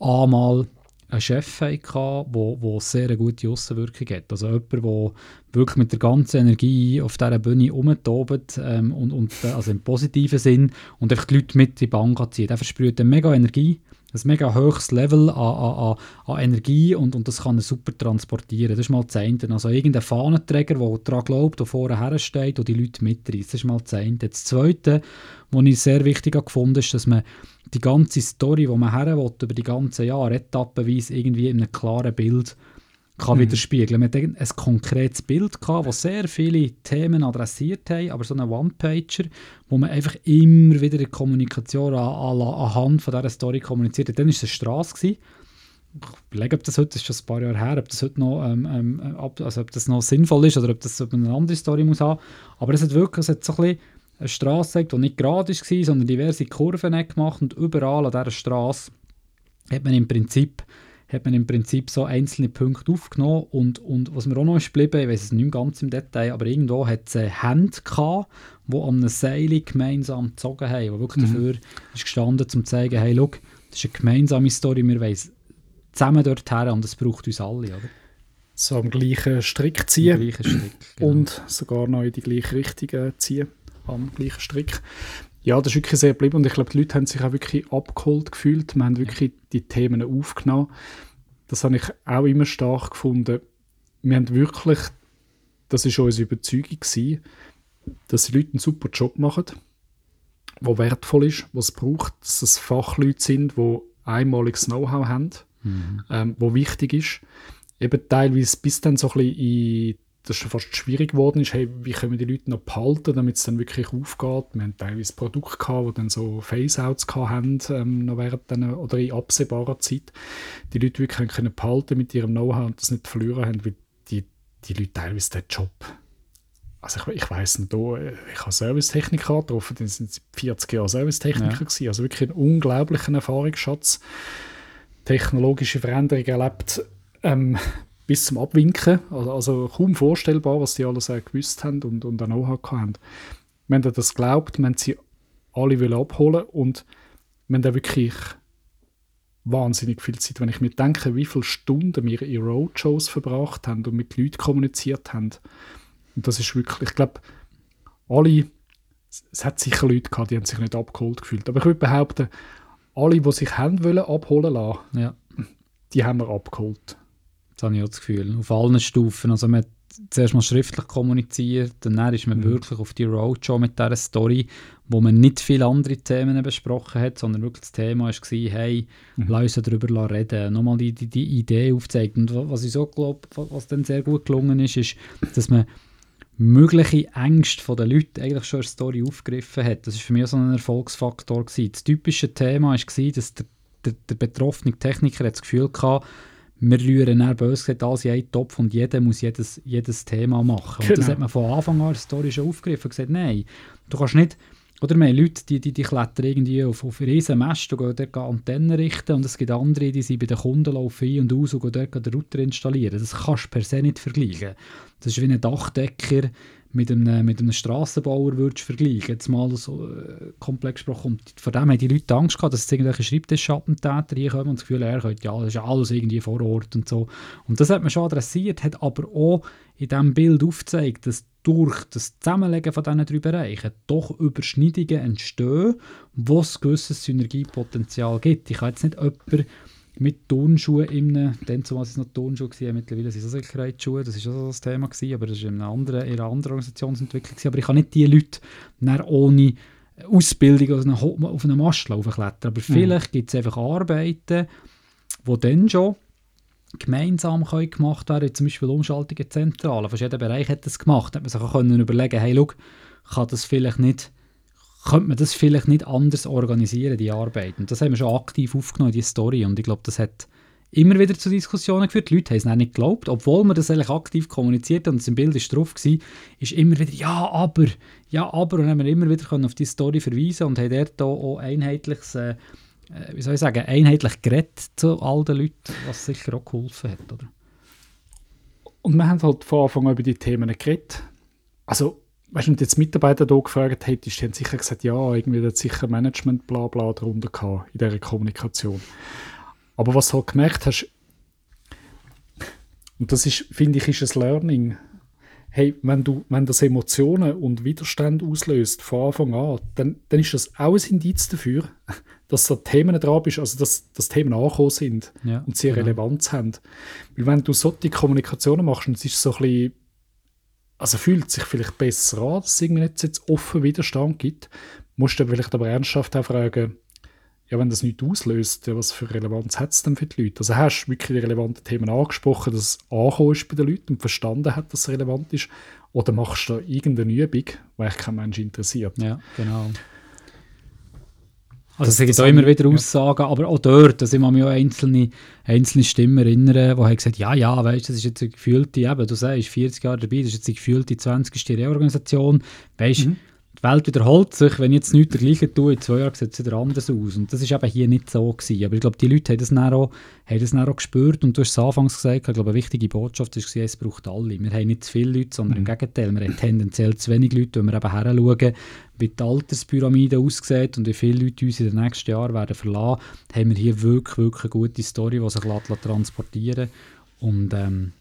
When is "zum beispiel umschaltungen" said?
258.34-259.30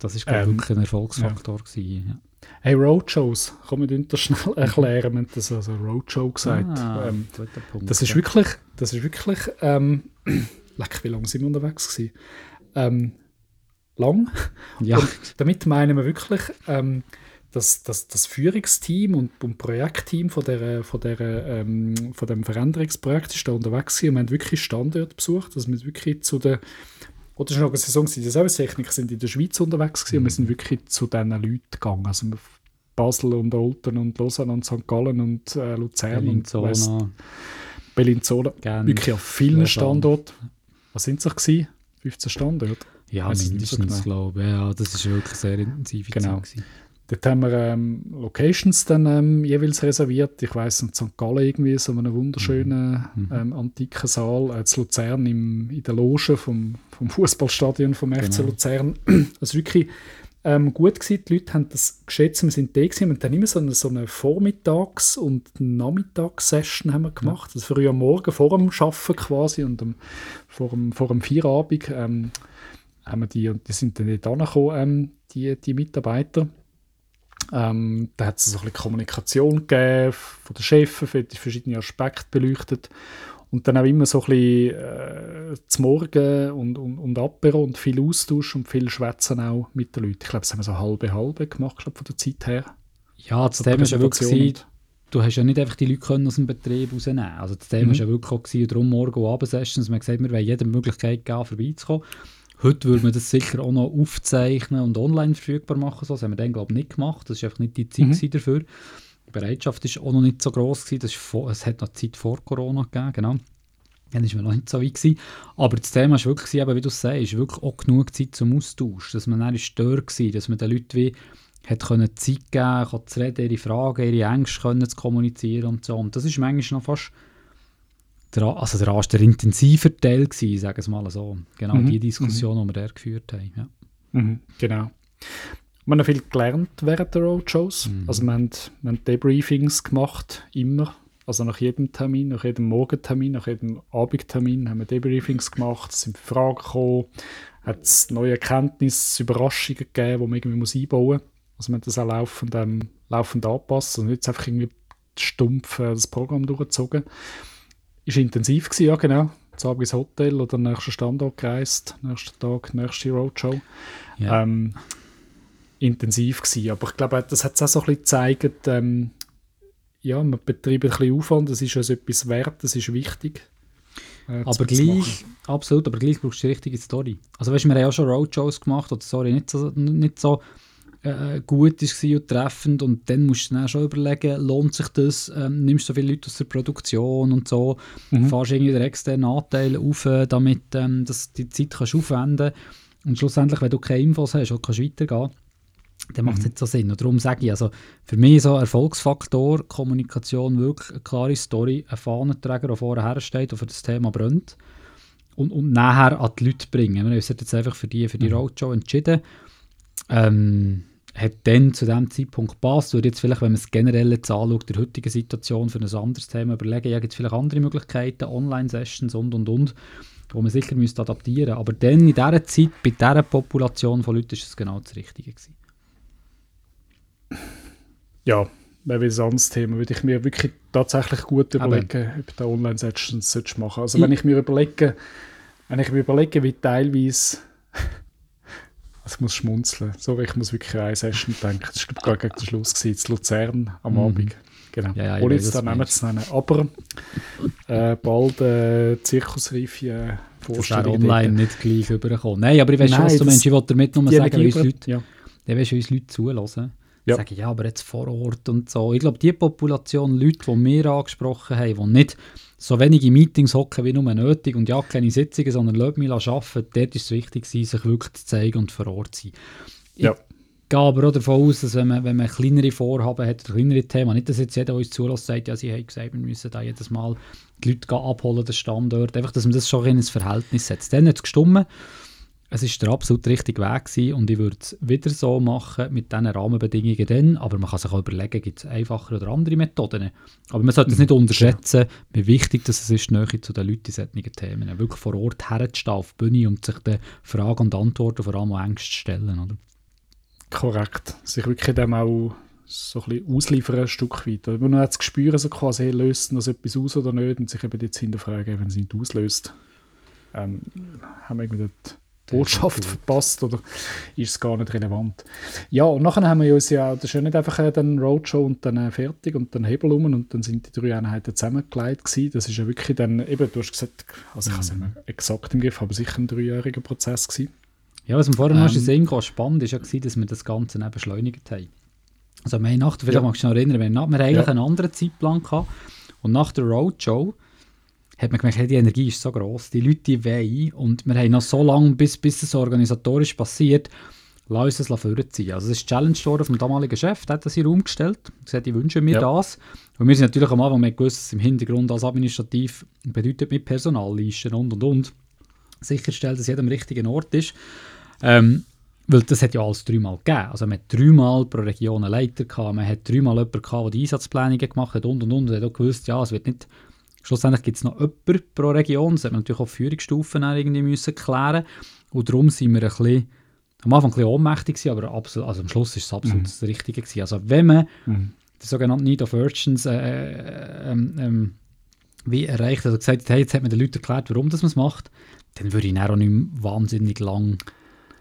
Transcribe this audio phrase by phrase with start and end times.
[0.00, 2.04] das ist, glaube ich, Ähm, wirklich ein Erfolgsfaktor gewesen.
[2.08, 2.20] Ja.
[2.62, 5.12] Hey, Roadshows, kann man das schnell erklären?
[5.12, 6.78] Wir haben das also Roadshow gesagt.
[6.78, 7.26] Ah, Ähm,
[7.70, 8.14] Punkt, Das ist ja.
[8.16, 10.04] wirklich, das ist wirklich, ähm,
[10.76, 12.12] leck, wie lange sind wir unterwegs gewesen?
[12.74, 13.12] Ähm,
[13.96, 14.30] lang.
[14.80, 17.04] Ja, Und damit meinen wir wirklich, ähm,
[17.52, 23.34] dass, dass das Führungsteam und, und Projektteam von, der, von, der, ähm, von dem Veränderungsprojekt
[23.34, 26.60] ist da unterwegs gewesen und wir haben wirklich Standorte besucht, dass wir wirklich zu der
[27.40, 30.30] oder schon eine Saison sind die Servicetechniker sind in der Schweiz unterwegs gewesen und wir
[30.30, 32.06] sind wirklich zu diesen Leuten gegangen.
[32.06, 32.26] Also
[32.94, 34.86] Basel und Olten und Lausanne und St.
[34.86, 37.10] Gallen und äh, Luzern und West, Bellinzona,
[37.94, 38.52] Bellinzona.
[38.60, 39.66] Genf, Wirklich auf vielen.
[39.66, 40.34] Standorten.
[40.92, 41.68] Was sind es gewesen?
[42.02, 42.86] 15 Standorte.
[43.10, 44.02] Ja, nicht so mindestens, genau.
[44.02, 44.48] glaube ich.
[44.48, 46.10] Ja, das ist wirklich sehr intensiv.
[46.10, 46.36] Genau.
[46.36, 46.62] gewesen.
[47.10, 50.40] Dort haben wir ähm, Locations dann ähm, jeweils reserviert.
[50.44, 51.16] Ich weiss, in St.
[51.16, 53.28] Gallen irgendwie so einen wunderschönen Mhm.
[53.32, 54.60] ähm, antiken Saal.
[54.60, 58.50] Äh, zu Luzern im, in der Loge vom, vom Fußballstadion vom FC Genau.
[58.50, 58.94] Luzern.
[59.06, 59.88] War wirklich
[60.44, 61.24] ähm, gut gewesen.
[61.26, 62.44] Die Leute haben das geschätzt.
[62.44, 63.10] Wir sind da gewesen.
[63.10, 67.50] und dann immer so eine, so eine Vormittags- und Nachmittagssession haben wir gemacht.
[67.54, 69.96] Also früh am Morgen vor dem Arbeiten quasi und am,
[70.46, 72.30] vor, dem, vor dem Feierabend ähm,
[73.04, 76.48] haben wir die, und die sind dann nicht angekommen, ähm, die, die Mitarbeiter.
[77.52, 82.26] Ähm, da hat es so ein bisschen Kommunikation gegeben von den Chefs, die verschiedenen Aspekte
[82.30, 82.90] beleuchtet.
[83.50, 87.76] Und dann auch immer so ein bisschen äh, zum Morgen und, und, und Apero und
[87.76, 90.18] viel Austausch und viel Schwätzen auch mit den Leuten.
[90.22, 92.64] Ich glaube, das haben wir so halbe halbe gemacht, glaub, von der Zeit her.
[93.16, 94.54] Ja, das Thema ist ja wirklich,
[95.10, 97.86] du hast ja nicht einfach die Leute können aus dem Betrieb rausnehmen Also das Thema
[97.86, 97.92] Mhm.
[97.92, 100.64] ist ja wirklich auch gewesen, darum morgen und Abendsessions, wir haben gesagt, wir wollen jede
[100.64, 102.04] Möglichkeit geben, vorbeizukommen.
[102.62, 106.04] Heute würde man das sicher auch noch aufzeichnen und online verfügbar machen.
[106.04, 106.14] So.
[106.14, 107.28] Das haben wir dann, glaube ich, nicht gemacht.
[107.30, 108.30] Das war einfach nicht die Zeit Mhm.
[108.30, 108.60] dafür.
[108.60, 110.84] Die Bereitschaft war auch noch nicht so groß.
[110.84, 111.00] Gewesen.
[111.00, 113.36] Das vor, es hat noch Zeit vor Corona gegeben, genau.
[114.12, 114.94] Dann war man noch nicht so weit.
[114.94, 115.18] Gewesen.
[115.56, 119.12] Aber das Thema war wirklich, eben, wie du sagst, wirklich auch genug Zeit zum Austausch.
[119.12, 121.12] Dass man dann stör war, dass man den Leuten wie
[121.66, 125.84] hat können Zeit geben können, zu reden, ihre Fragen, ihre Ängste können zu kommunizieren und
[125.84, 125.96] so.
[125.96, 127.12] Und das ist manchmal noch fast
[128.34, 131.38] der, also der, der intensiver Teil gewesen, sagen wir es mal so.
[131.58, 133.52] Genau Mhm, die Diskussion, die wir da geführt haben.
[133.56, 133.68] Ja.
[134.12, 134.90] Mhm, genau.
[135.86, 137.88] Wir haben viel gelernt während der Roadshows.
[137.88, 138.04] Mhm.
[138.06, 138.50] Also wir haben,
[138.82, 140.94] wir haben Debriefings gemacht, immer.
[141.26, 146.02] Also nach jedem Termin, nach jedem Morgentermin, nach jedem Abendtermin haben wir Debriefings gemacht, es
[146.02, 147.04] sind Fragen gekommen,
[147.62, 151.22] hat es neue Erkenntnisse, Überraschungen gegeben, die man irgendwie muss einbauen muss.
[151.58, 154.70] Also wir haben das auch laufend, ähm, laufend angepasst und nicht einfach irgendwie
[155.18, 157.04] stumpf äh, das Programm durchgezogen.
[158.10, 159.30] Ist intensiv gewesen, ja genau.
[159.62, 163.60] Abend ins Hotel oder nächsten Standort gereist, nächsten Tag, nächste Roadshow
[164.16, 164.42] Ja.
[164.42, 164.72] ähm,
[165.78, 166.70] intensiv gewesen.
[166.70, 169.10] Aber ich glaube, das hat es auch so ein bisschen gezeigt, ähm,
[170.02, 173.42] ja, man betreibt ein bisschen Aufwand, das ist uns etwas wert, das ist wichtig.
[174.28, 177.18] äh, Aber gleich, absolut, aber gleich brauchst du die richtige Story.
[177.38, 179.70] Also weißt du, wir haben ja auch schon Roadshows gemacht, wo die Story nicht so,
[179.74, 180.40] nicht so
[181.02, 185.32] äh, gut war und treffend und dann musst du dann schon überlegen, lohnt sich das,
[185.34, 187.76] ähm, nimmst du so viele Leute aus der Produktion und so,
[188.10, 188.26] Mhm.
[188.28, 192.52] fährst irgendwie den externen Anteil auf, äh, damit ähm, dass die Zeit kannst aufwenden
[193.06, 195.30] und schlussendlich, wenn du keine Infos hast und kannst weitergehen,
[196.14, 196.48] dann macht es Mhm.
[196.48, 196.90] nicht so Sinn.
[196.90, 197.70] Und darum sage ich, also
[198.04, 203.52] für mich so ein Erfolgsfaktor, Kommunikation, wirklich eine klare Story, ein Fahnenträger, der vorher steht
[203.52, 204.56] und für das Thema brennt
[205.36, 206.96] und, und nachher an die Leute bringen.
[206.96, 208.34] Wir haben uns jetzt einfach für die, für die Mhm.
[208.34, 209.20] Roadshow entschieden.
[210.08, 210.84] Ähm,
[211.14, 212.94] hat dann zu dem Zeitpunkt gepasst.
[212.94, 216.28] Würde jetzt vielleicht, wenn man es generell jetzt anschaut, der heutigen Situation für ein anderes
[216.28, 219.74] Thema überlegen, ja, gibt es vielleicht andere Möglichkeiten, Online-Sessions und, und, und,
[220.32, 224.34] wo man sicher müsste adaptieren Aber dann, in dieser Zeit, bei dieser Population von Leuten,
[224.34, 225.54] ist es genau das Richtige gewesen.
[228.24, 228.48] ja,
[228.84, 232.20] wäre ein anderes Thema, würde ich mir wirklich tatsächlich gut überlegen, Aber.
[232.20, 234.96] ob da Online-Sessions machen Also ich wenn ich mir überlege,
[235.68, 237.38] wenn ich mir überlege, wie teilweise
[239.02, 239.92] also ich muss schmunzeln.
[239.98, 241.68] Sorry, ich muss wirklich eine Session denken.
[241.72, 243.98] Das war gerade gegen den Schluss, gewesen, in Luzern am mhm.
[243.98, 244.36] Abend.
[244.72, 244.92] Genau.
[244.94, 246.22] Ja, ja, Ohne jetzt den Namen zu nennen.
[246.30, 246.66] Aber
[247.66, 251.00] äh, bald äh, zirkusreife äh, Vorstellung.
[251.00, 251.38] Das online dort.
[251.38, 252.40] nicht gleich überkommen.
[252.40, 253.46] Nein, aber ich weiß schon, was du meinst.
[253.46, 255.02] Ich wollte damit nur sagen, wie uns Leute, ja.
[255.46, 256.72] ja, weißt, uns Leute zulassen.
[257.10, 257.16] Ja.
[257.16, 258.92] Sagen, ja, aber jetzt vor Ort und so.
[258.92, 262.16] Ich glaube, die Population Leute, die wir angesprochen haben, die nicht
[262.58, 266.66] so wenige Meetings hocken wie nur nötig und ja, keine Sitzungen, sondern lassen mich arbeiten,
[266.72, 269.32] dort ist es wichtig, sich wirklich zu zeigen und vor Ort zu sein.
[269.96, 270.14] Ich ja.
[270.68, 274.14] gehe aber auch davon aus, dass wenn man, wenn man kleinere Vorhaben hat, kleinere Themen,
[274.14, 276.90] nicht, dass jetzt jeder uns zulässt, sagt, ja, sie haben gesagt, wir müssen da jedes
[276.90, 277.16] Mal
[277.64, 280.92] die Leute abholen, den Standort, einfach, dass man das schon in ein Verhältnis setzt.
[280.92, 281.66] Dann hat es gestummen
[282.52, 286.12] es ist der absolut richtige Weg gewesen und ich würde es wieder so machen mit
[286.12, 290.10] diesen Rahmenbedingungen dann, aber man kann sich auch überlegen, gibt es einfache oder andere Methoden.
[290.50, 293.86] Aber man sollte es nicht unterschätzen, wie wichtig dass es ist, näher zu den Leuten
[293.86, 297.74] in solchen Themen, wirklich vor Ort herzustehen auf die Bühne und sich dann Fragen und
[297.74, 299.38] Antworten vor allem auch Ängste zu stellen.
[299.38, 299.56] Oder?
[300.50, 301.14] Korrekt.
[301.22, 302.34] Sich wirklich dem auch
[302.64, 304.48] so ein bisschen ausliefern ein Stück weit.
[304.48, 307.62] Wenn man das Gespür so quasi, hey, löst das etwas aus oder nicht und sich
[307.62, 309.54] eben jetzt hinterfragen, wenn es nicht auslöst,
[310.34, 310.62] ähm,
[311.28, 311.99] haben wir irgendwie dort
[312.30, 313.60] Botschaft verpasst oder
[314.16, 315.24] ist es gar nicht relevant.
[315.70, 318.44] Ja, und nachher haben wir uns ja, das ist ja nicht einfach äh, dann Roadshow
[318.44, 322.04] und dann äh, fertig und dann Hebel um und dann sind die drei Einheiten zusammengelegt
[322.04, 322.30] gewesen.
[322.32, 325.54] Das ist ja wirklich dann, eben, du hast gesagt, also ich habe es nicht exakt
[325.54, 327.52] im Griff, aber sicher ein dreijähriger Prozess gewesen.
[328.06, 330.44] Ja, was wir vorhin ähm, noch gesehen haben, spannend ist ja gewesen, dass wir das
[330.44, 331.68] Ganze eben beschleunigt haben.
[332.44, 333.22] Also wir haben nach, vielleicht ja.
[333.22, 334.44] magst du dich noch erinnern, wir haben eigentlich ja.
[334.46, 335.68] einen anderen Zeitplan gehabt
[336.22, 337.34] und nach der Roadshow
[338.20, 341.14] hat man gemerkt, hey, die Energie ist so groß, die Leute die wollen und wir
[341.14, 343.88] haben noch so lange, bis, bis es organisatorisch passiert,
[344.48, 345.52] lass uns es vorziehen.
[345.52, 348.18] Also es ist Challenge worden vom damaligen Chef, der hat das in den Raum gestellt,
[348.44, 349.20] gesagt, ich wünsche mir ja.
[349.20, 349.58] das.
[349.98, 354.52] Und wir sind natürlich am Anfang, wir gewusst, im Hintergrund als administrativ bedeutet mit Personallisten
[354.52, 355.12] und und und
[355.80, 357.54] sicherstellen, dass jeder am richtigen Ort ist.
[358.22, 358.64] Ähm,
[359.06, 360.50] weil das hat ja alles dreimal gegeben.
[360.52, 363.90] Also man hat dreimal pro Region einen Leiter gehabt, man hat dreimal jemanden gehabt, der
[363.90, 365.50] die Einsatzplanungen gemacht hat und und und.
[365.50, 366.68] Und hat auch gewusst, ja, es wird nicht
[367.22, 369.14] Schlussendlich gibt es noch jemanden pro Region.
[369.14, 371.64] Das hat man natürlich auch Führungsstufen irgendwie müssen klären
[372.10, 373.28] Und darum sind wir ein bisschen,
[373.82, 376.44] am Anfang ein bisschen ohnmächtig gewesen, aber absolut, also am Schluss ist es absolut mhm.
[376.44, 377.20] das Richtige gewesen.
[377.20, 378.32] Also wenn man mhm.
[378.62, 381.54] die sogenannten Need of Urgents äh, äh, ähm,
[382.24, 384.68] wie erreicht, also gesagt hat, hey, jetzt hat man den Leuten erklärt, warum das man
[384.68, 385.10] es macht,
[385.54, 387.58] dann würde ich auch nicht wahnsinnig lang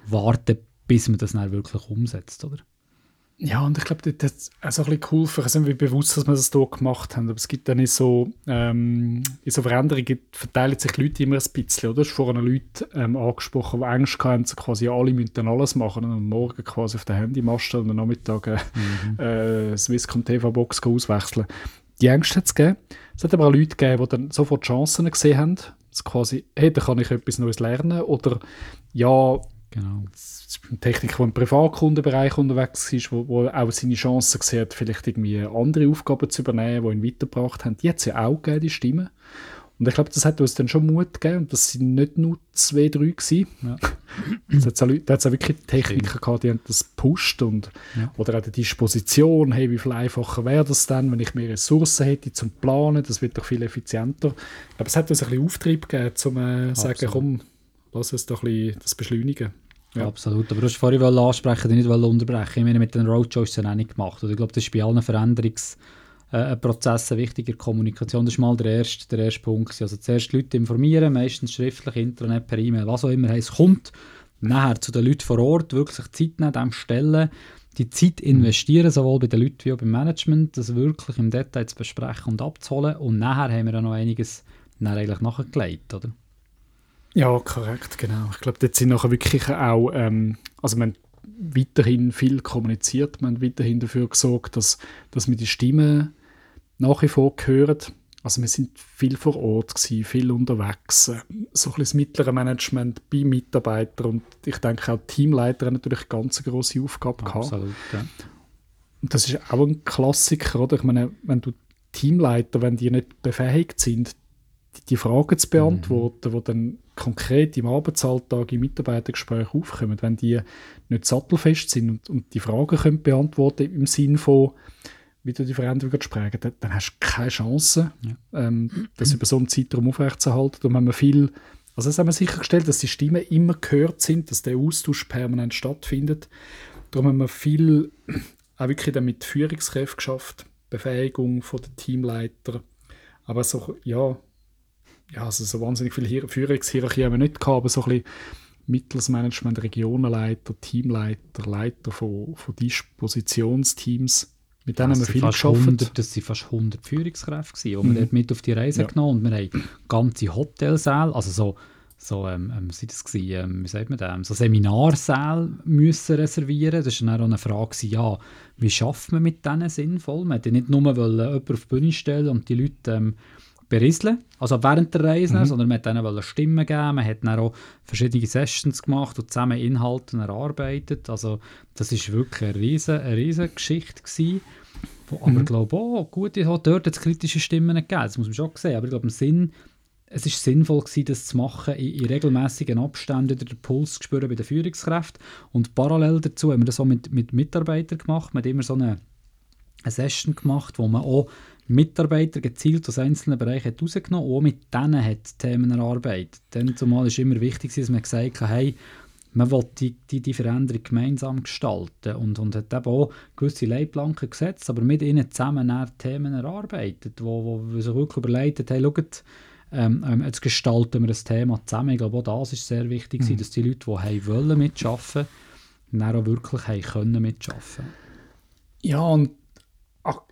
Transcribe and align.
warten, 0.07 0.57
bis 0.87 1.07
man 1.09 1.17
das 1.17 1.33
dann 1.33 1.51
wirklich 1.51 1.89
umsetzt, 1.89 2.43
oder? 2.43 2.59
Ja, 3.41 3.61
und 3.61 3.77
ich 3.77 3.85
glaube, 3.85 4.01
das 4.11 4.51
hat 4.61 4.73
auch 4.73 4.77
ein 4.79 4.99
bisschen 4.99 4.99
geholfen. 4.99 5.45
Ich 5.45 5.77
bin 5.77 5.77
bewusst, 5.77 6.17
dass 6.17 6.27
wir 6.27 6.33
das 6.33 6.51
hier 6.51 6.67
gemacht 6.67 7.15
haben. 7.15 7.29
Aber 7.29 7.37
es 7.37 7.47
gibt 7.47 7.69
dann 7.69 7.79
in 7.79 7.87
so, 7.87 8.29
ähm, 8.45 9.23
in 9.45 9.51
so 9.51 9.61
Veränderungen, 9.61 10.19
verteilen 10.33 10.77
sich 10.77 10.91
die 10.91 11.03
Leute 11.03 11.23
immer 11.23 11.37
ein 11.37 11.51
bisschen. 11.53 11.89
Oder? 11.89 11.95
Du 11.95 12.01
hast 12.01 12.11
vorhin 12.11 12.35
Leute 12.35 12.89
ähm, 12.93 13.15
angesprochen, 13.15 13.79
die 13.79 13.85
Angst 13.85 14.21
haben, 14.21 14.43
so 14.43 14.57
quasi 14.57 14.89
alle 14.89 15.13
müssen 15.13 15.47
alles 15.47 15.75
machen 15.75 16.03
und 16.03 16.11
am 16.11 16.27
Morgen 16.27 16.61
quasi 16.65 16.97
auf 16.97 17.05
der 17.05 17.15
Handymaste 17.15 17.79
und 17.79 17.89
am 17.89 17.95
Nachmittag 17.95 18.47
äh, 18.47 18.57
mhm. 18.75 19.19
äh, 19.23 19.77
Swisscom 19.77 20.25
TV-Box 20.25 20.83
auswechseln. 20.83 21.47
Die 22.01 22.09
Angst 22.09 22.35
hat 22.35 22.45
es 22.45 22.53
gegeben. 22.53 22.75
Es 23.15 23.23
hat 23.23 23.33
aber 23.33 23.47
auch 23.47 23.53
Leute 23.53 23.77
gegeben, 23.77 24.03
die 24.03 24.09
dann 24.09 24.31
sofort 24.31 24.63
Chancen 24.65 25.09
gesehen 25.09 25.37
haben. 25.37 25.55
dass 25.91 26.03
quasi, 26.03 26.43
hey, 26.57 26.73
da 26.73 26.81
kann 26.81 26.99
ich 26.99 27.09
etwas 27.09 27.39
Neues 27.39 27.61
lernen. 27.61 28.01
Oder 28.01 28.41
ja, 28.91 29.39
Genau. 29.71 30.03
Das 30.11 30.45
ist 30.47 30.59
ein 30.71 30.79
Techniker, 30.79 31.17
der 31.17 31.25
im 31.25 31.33
Privatkundenbereich 31.33 32.37
unterwegs 32.37 32.91
ist, 32.91 33.11
wo, 33.11 33.27
wo 33.27 33.47
auch 33.47 33.71
seine 33.71 33.93
Chancen 33.93 34.41
sieht, 34.41 34.73
vielleicht 34.73 35.07
irgendwie 35.07 35.41
andere 35.41 35.87
Aufgaben 35.89 36.29
zu 36.29 36.41
übernehmen, 36.41 36.85
die 36.85 36.97
ihn 36.97 37.03
weitergebracht 37.03 37.65
haben. 37.65 37.77
Die 37.77 37.89
hat 37.89 37.97
es 37.97 38.05
ja 38.05 38.25
auch 38.25 38.41
gegeben, 38.41 38.61
die 38.61 38.69
Stimmen. 38.69 39.09
Und 39.79 39.87
ich 39.87 39.93
glaube, 39.93 40.09
das 40.13 40.25
hat 40.25 40.41
uns 40.41 40.55
dann 40.55 40.67
schon 40.67 40.87
Mut 40.87 41.21
gegeben. 41.21 41.43
Und 41.43 41.53
das 41.53 41.71
sind 41.71 41.95
nicht 41.95 42.17
nur 42.17 42.37
zwei, 42.51 42.89
drei 42.89 43.11
gewesen. 43.11 43.47
Ja. 43.61 43.77
da 44.49 44.65
hat 44.65 45.19
es 45.19 45.25
auch, 45.25 45.31
wirklich 45.31 45.57
Techniker 45.67 46.19
gehabt, 46.19 46.43
die 46.43 46.49
haben 46.49 46.59
das 46.67 46.89
gepusht. 46.89 47.41
Und, 47.41 47.69
ja. 47.95 48.11
Oder 48.17 48.37
auch 48.37 48.41
die 48.41 48.51
Disposition, 48.51 49.53
hey, 49.53 49.71
wie 49.71 49.77
viel 49.77 49.93
einfacher 49.93 50.43
wäre 50.43 50.65
das 50.65 50.85
dann, 50.85 51.09
wenn 51.11 51.21
ich 51.21 51.33
mehr 51.33 51.49
Ressourcen 51.49 52.07
hätte 52.07 52.33
zum 52.33 52.49
Planen, 52.49 53.03
das 53.03 53.21
wird 53.21 53.37
doch 53.37 53.45
viel 53.45 53.61
effizienter. 53.61 54.35
Glaube, 54.75 54.87
es 54.87 54.95
hat 54.97 55.09
uns 55.09 55.23
ein 55.23 55.29
bisschen 55.29 55.45
Auftrieb 55.45 55.87
gegeben, 55.87 56.09
um 56.09 56.15
zu 56.15 56.29
äh, 56.37 56.75
sagen, 56.75 57.07
komm, 57.09 57.41
lass 57.93 58.13
uns 58.13 58.25
doch 58.25 58.43
ein 58.43 58.51
bisschen 58.51 58.79
das 58.81 58.95
beschleunigen. 58.95 59.53
Ja. 59.95 60.07
Absolut, 60.07 60.51
aber 60.51 60.61
du 60.61 60.67
hast 60.67 60.77
vorhin 60.77 61.01
ansprechen, 61.01 61.75
nicht 61.75 61.87
unterbrechen. 61.87 62.59
Ich 62.59 62.63
meine, 62.63 62.79
mit 62.79 62.93
den 62.93 63.07
Roadshows 63.07 63.49
ist 63.49 63.65
auch 63.65 63.73
nicht 63.73 63.95
gemacht. 63.95 64.23
Und 64.23 64.29
ich 64.29 64.37
glaube, 64.37 64.53
das 64.53 64.63
ist 64.63 64.71
bei 64.71 64.83
allen 64.83 65.01
Veränderungsprozessen 65.01 67.17
äh, 67.17 67.21
wichtiger 67.21 67.53
Kommunikation. 67.53 68.25
Das 68.25 68.35
ist 68.35 68.37
mal 68.37 68.55
der 68.55 68.77
erste, 68.77 69.07
der 69.07 69.25
erste 69.25 69.41
Punkt. 69.41 69.81
Also 69.81 69.97
zuerst 69.97 70.31
Leute 70.31 70.57
informieren, 70.57 71.13
meistens 71.13 71.53
schriftlich, 71.53 71.95
Internet, 71.95 72.45
per 72.45 72.59
E-Mail, 72.59 72.85
was 72.85 73.03
auch 73.03 73.09
immer 73.09 73.35
es 73.35 73.53
kommt. 73.53 73.91
Nachher 74.41 74.79
zu 74.79 74.91
den 74.91 75.05
Leuten 75.05 75.21
vor 75.21 75.39
Ort 75.39 75.73
wirklich 75.73 76.07
Zeit 76.11 76.39
nehmen, 76.39 76.53
dem 76.53 76.71
stellen, 76.71 77.31
die 77.79 77.89
Zeit 77.89 78.21
investieren, 78.21 78.91
sowohl 78.91 79.19
bei 79.19 79.27
den 79.27 79.41
Leuten 79.41 79.57
wie 79.63 79.73
auch 79.73 79.77
beim 79.77 79.91
Management, 79.91 80.55
das 80.55 80.75
wirklich 80.75 81.17
im 81.17 81.31
Detail 81.31 81.65
zu 81.65 81.75
besprechen 81.75 82.33
und 82.33 82.41
abzuholen. 82.41 82.97
Und 82.97 83.17
nachher 83.17 83.57
haben 83.57 83.65
wir 83.65 83.73
ja 83.73 83.81
noch 83.81 83.93
einiges 83.93 84.43
eigentlich 84.81 85.19
nachgelegt, 85.19 85.93
oder? 85.93 86.11
Ja, 87.13 87.39
korrekt, 87.39 87.97
genau. 87.97 88.29
Ich 88.31 88.39
glaube, 88.39 88.59
dort 88.59 88.75
sind 88.75 88.89
nachher 88.89 89.11
wirklich 89.11 89.49
auch, 89.49 89.91
ähm, 89.93 90.37
also 90.61 90.79
haben 90.79 90.95
weiterhin 91.39 92.11
viel 92.11 92.41
kommuniziert, 92.41 93.21
wir 93.21 93.27
haben 93.27 93.41
weiterhin 93.41 93.79
dafür 93.79 94.07
gesorgt, 94.07 94.57
dass, 94.57 94.77
dass 95.11 95.27
wir 95.27 95.35
die 95.35 95.47
Stimmen 95.47 96.13
nach 96.77 97.01
wie 97.01 97.07
vor 97.07 97.33
hören. 97.43 97.77
Also 98.21 98.41
wir 98.41 98.49
sind 98.49 98.77
viel 98.77 99.15
vor 99.15 99.37
Ort 99.37 99.75
gewesen, 99.75 100.03
viel 100.03 100.31
unterwegs, 100.31 101.05
so 101.05 101.13
ein 101.13 101.47
bisschen 101.53 101.73
das 101.77 101.93
mittlere 101.93 102.31
Management 102.33 103.09
bei 103.09 103.23
Mitarbeitern 103.23 104.07
und 104.07 104.23
ich 104.45 104.57
denke 104.57 104.91
auch 104.91 104.99
Teamleiter 105.07 105.67
haben 105.67 105.75
natürlich 105.75 106.01
eine 106.01 106.09
ganz 106.09 106.43
große 106.43 106.81
Aufgabe 106.81 107.25
Absolut, 107.25 107.73
gehabt. 107.91 108.19
Ja. 108.19 108.29
Und 109.01 109.13
das 109.13 109.29
ist 109.29 109.39
auch 109.51 109.65
ein 109.65 109.85
Klassiker, 109.85 110.59
oder? 110.59 110.75
Ich 110.75 110.83
meine, 110.83 111.11
wenn 111.23 111.39
du 111.39 111.53
Teamleiter, 111.93 112.61
wenn 112.61 112.75
die 112.75 112.91
nicht 112.91 113.21
befähigt 113.21 113.79
sind, 113.79 114.15
die, 114.77 114.85
die 114.89 114.97
Fragen 114.97 115.37
zu 115.37 115.49
beantworten, 115.49 116.29
mhm. 116.29 116.37
die 116.37 116.43
dann 116.43 116.77
konkret 116.95 117.57
im 117.57 117.67
Arbeitsalltag, 117.67 118.51
im 118.51 118.61
Mitarbeitergespräch 118.61 119.53
aufkommen, 119.53 119.97
wenn 120.01 120.17
die 120.17 120.39
nicht 120.89 121.05
sattelfest 121.05 121.69
sind 121.69 121.89
und, 121.89 122.09
und 122.09 122.33
die 122.33 122.39
Fragen 122.39 122.77
können 122.77 123.01
beantworten 123.01 123.73
im 123.73 123.85
Sinn 123.85 124.17
von, 124.17 124.51
wie 125.23 125.33
du 125.33 125.45
die 125.45 125.53
Veränderung 125.53 126.01
sprechen, 126.01 126.39
dann, 126.41 126.53
dann 126.59 126.73
hast 126.73 126.91
du 126.91 126.95
keine 126.99 127.29
Chance, 127.29 127.91
ja. 128.01 128.47
ähm, 128.47 128.89
das 128.97 129.13
über 129.13 129.25
so 129.25 129.37
einen 129.37 129.47
Zeitraum 129.47 129.87
aufrechtzuerhalten. 129.89 130.67
Und 130.67 130.75
haben 130.75 130.85
wir 130.85 130.93
viel, 130.93 131.31
also 131.75 131.89
das 131.89 131.99
haben 131.99 132.07
wir 132.07 132.13
sichergestellt, 132.13 132.67
dass 132.67 132.79
die 132.79 132.87
Stimmen 132.87 133.23
immer 133.29 133.53
gehört 133.53 134.01
sind, 134.01 134.31
dass 134.31 134.41
der 134.41 134.57
Austausch 134.57 135.05
permanent 135.05 135.53
stattfindet. 135.53 136.27
Darum 136.91 137.07
haben 137.07 137.17
wir 137.17 137.27
viel 137.27 137.91
auch 138.57 138.67
wirklich 138.67 138.93
dann 138.93 139.05
mit 139.05 139.23
Führungskräften 139.23 139.97
geschafft, 139.97 140.45
Befähigung 140.69 141.41
von 141.41 141.61
der 141.61 141.75
Teamleiter, 141.77 142.61
aber 143.23 143.43
so, 143.43 143.77
ja, 143.83 144.17
ja, 145.13 145.25
also 145.25 145.43
so 145.43 145.61
wahnsinnig 145.61 145.93
viel 145.93 146.27
Führungshierarchie 146.27 147.05
haben 147.05 147.13
wir 147.13 147.17
nicht 147.17 147.39
gehabt, 147.39 147.57
aber 147.57 147.69
so 147.69 147.83
ein 147.83 147.89
bisschen 147.89 148.03
Mittelsmanagement, 148.67 149.63
Regionenleiter, 149.63 150.53
Teamleiter, 150.61 151.45
Leiter 151.45 151.91
von, 151.91 152.35
von 152.35 152.55
Dispositionsteams, 152.55 154.35
mit 154.65 154.77
denen 154.77 154.91
haben 154.91 154.99
wir 154.99 155.07
viel 155.07 155.21
geschafft. 155.21 155.61
100, 155.61 155.97
das 155.97 156.15
waren 156.15 156.23
fast 156.23 156.45
100 156.45 156.85
Führungskräfte, 156.85 157.61
die 157.63 157.75
mhm. 157.75 157.95
wir 157.95 158.01
dort 158.01 158.13
mit 158.13 158.31
auf 158.31 158.41
die 158.41 158.53
Reise 158.53 158.81
ja. 158.81 158.87
genommen 158.87 159.25
und 159.25 159.31
wir 159.31 159.37
haben 159.37 159.63
ganze 159.87 160.35
Hotelsäle, 160.35 161.15
also 161.15 161.31
so 161.31 161.55
so, 162.01 162.29
ähm, 162.29 162.53
ähm, 162.57 162.69
das 162.69 163.03
gewesen, 163.03 163.31
ähm, 163.31 163.63
wie 163.63 163.67
sagt 163.67 163.89
man 163.89 163.99
das, 163.99 164.27
so 164.29 164.33
Seminarsäle 164.33 165.51
müssen 165.65 166.15
reservieren. 166.15 166.81
Das 166.81 167.05
war 167.05 167.17
dann 167.17 167.21
auch 167.21 167.25
eine 167.25 167.37
Frage, 167.37 167.87
ja, 167.87 168.17
wie 168.55 168.69
schafft 168.69 169.11
man 169.11 169.21
mit 169.21 169.45
denen 169.45 169.67
sinnvoll? 169.67 170.19
Man 170.19 170.37
wollte 170.37 170.51
nicht 170.53 170.69
nur 170.69 170.81
jemanden 170.81 171.19
auf 171.19 171.43
die 171.43 171.67
Bühne 171.67 171.91
stellen 171.91 172.29
und 172.29 172.47
die 172.47 172.55
Leute 172.55 172.91
ähm, 172.91 173.15
berieseln, 173.69 174.23
also 174.39 174.61
während 174.63 174.93
der 174.95 175.03
Reise, 175.03 175.37
mhm. 175.37 175.45
sondern 175.45 175.67
man 175.67 175.83
wollte 175.83 175.89
ihnen 175.91 176.23
Stimmen 176.23 176.65
geben, 176.65 176.95
man 176.95 177.05
hat 177.05 177.23
dann 177.23 177.39
auch 177.39 177.53
verschiedene 177.83 178.25
Sessions 178.25 178.81
gemacht 178.81 179.17
und 179.19 179.31
zusammen 179.31 179.59
Inhalte 179.59 180.17
erarbeitet. 180.17 181.09
Also 181.09 181.39
das 181.75 181.91
war 181.91 182.13
wirklich 182.15 182.49
eine 182.49 182.59
riesige, 182.59 183.01
eine 183.01 183.15
riesige 183.15 183.49
Geschichte 183.49 184.01
gewesen. 184.01 184.41
Wo, 185.07 185.17
aber 185.17 185.31
mhm. 185.31 185.39
ich 185.39 185.45
glaube, 185.45 185.75
oh, 185.75 186.03
gut, 186.05 186.35
ich 186.35 186.45
habe 186.45 186.61
dort 186.63 186.87
jetzt 186.87 187.01
kritische 187.01 187.39
Stimmen 187.39 187.75
gegeben, 187.75 188.01
das 188.01 188.17
muss 188.17 188.27
man 188.27 188.33
schon 188.33 188.51
sehen, 188.55 188.75
aber 188.75 188.87
ich 188.87 188.91
glaube, 188.91 189.03
im 189.03 189.09
Sinn 189.09 189.51
es 190.11 190.25
ist 190.25 190.43
sinnvoll 190.43 190.81
gewesen, 190.81 191.05
das 191.05 191.27
zu 191.27 191.37
machen, 191.37 191.75
in, 191.75 191.93
in 191.93 192.05
regelmäßigen 192.05 192.79
Abständen 192.79 193.37
den 193.37 193.61
Puls 193.61 193.95
zu 193.95 194.03
spüren 194.03 194.27
bei 194.27 194.35
den 194.35 194.45
Führungskräften. 194.45 195.23
Und 195.51 195.75
parallel 195.75 196.19
dazu 196.19 196.51
haben 196.51 196.61
wir 196.61 196.65
das 196.65 196.79
auch 196.79 196.85
mit, 196.85 197.13
mit 197.13 197.31
Mitarbeitern 197.31 197.99
gemacht. 197.99 198.33
Man 198.33 198.41
hat 198.41 198.49
immer 198.49 198.63
so 198.63 198.73
eine, 198.73 198.99
eine 199.83 199.91
Session 199.91 200.35
gemacht, 200.35 200.79
wo 200.79 200.87
man 200.87 201.03
auch 201.03 201.29
Mitarbeiter 201.69 202.41
gezielt 202.41 202.89
aus 202.89 202.97
einzelnen 202.97 203.37
Bereichen 203.37 203.67
hat 203.67 203.81
rausgenommen 203.81 204.27
und 204.27 204.35
auch 204.35 204.41
mit 204.41 204.73
denen 204.73 205.05
hat 205.05 205.37
Themen 205.37 205.69
erarbeitet. 205.69 206.41
Dann 206.49 206.75
zumal 206.75 207.05
ist 207.07 207.19
immer 207.19 207.39
wichtig, 207.39 207.73
dass 207.75 207.89
man 207.89 208.01
gesagt 208.01 208.41
hat, 208.41 208.49
hey, 208.49 208.75
man 209.33 209.51
will 209.51 209.63
die, 209.77 209.95
die, 210.09 210.19
die 210.19 210.33
Veränderung 210.33 210.81
gemeinsam 210.81 211.43
gestalten 211.43 212.15
und, 212.15 212.39
und 212.39 212.55
hat 212.55 212.73
eben 212.73 212.85
auch 212.85 213.13
gewisse 213.35 213.67
Leitplanken 213.67 214.31
gesetzt, 214.31 214.67
aber 214.71 214.81
mit 214.81 215.03
ihnen 215.03 215.29
zusammen 215.29 215.71
Themen 215.99 216.33
erarbeitet, 216.33 217.21
wo, 217.21 217.61
wo 217.63 217.79
sich 217.79 217.93
wirklich 217.93 218.17
überlegt 218.17 218.59
hat, 218.59 218.71
hey, 218.71 218.81
schaut, 218.81 219.23
ähm, 219.71 220.03
ähm, 220.07 220.23
jetzt 220.23 220.41
gestalten 220.41 221.03
wir 221.03 221.07
das 221.07 221.23
Thema 221.23 221.61
zusammen. 221.67 221.91
Ich 221.91 221.99
glaube, 221.99 222.17
auch 222.17 222.41
das 222.41 222.53
ist 222.53 222.65
sehr 222.65 222.89
wichtig, 222.89 223.21
mhm. 223.21 223.37
dass 223.37 223.51
die 223.51 223.61
Leute, 223.61 223.85
die 223.85 223.97
haben 223.97 224.25
wollen 224.25 224.57
mitarbeiten, 224.57 225.27
dann 225.91 226.15
auch 226.15 226.25
wirklich 226.25 226.67
haben 226.67 226.81
können 226.81 227.21
mitarbeiten. 227.21 227.93
Ja, 228.81 229.01
und 229.01 229.29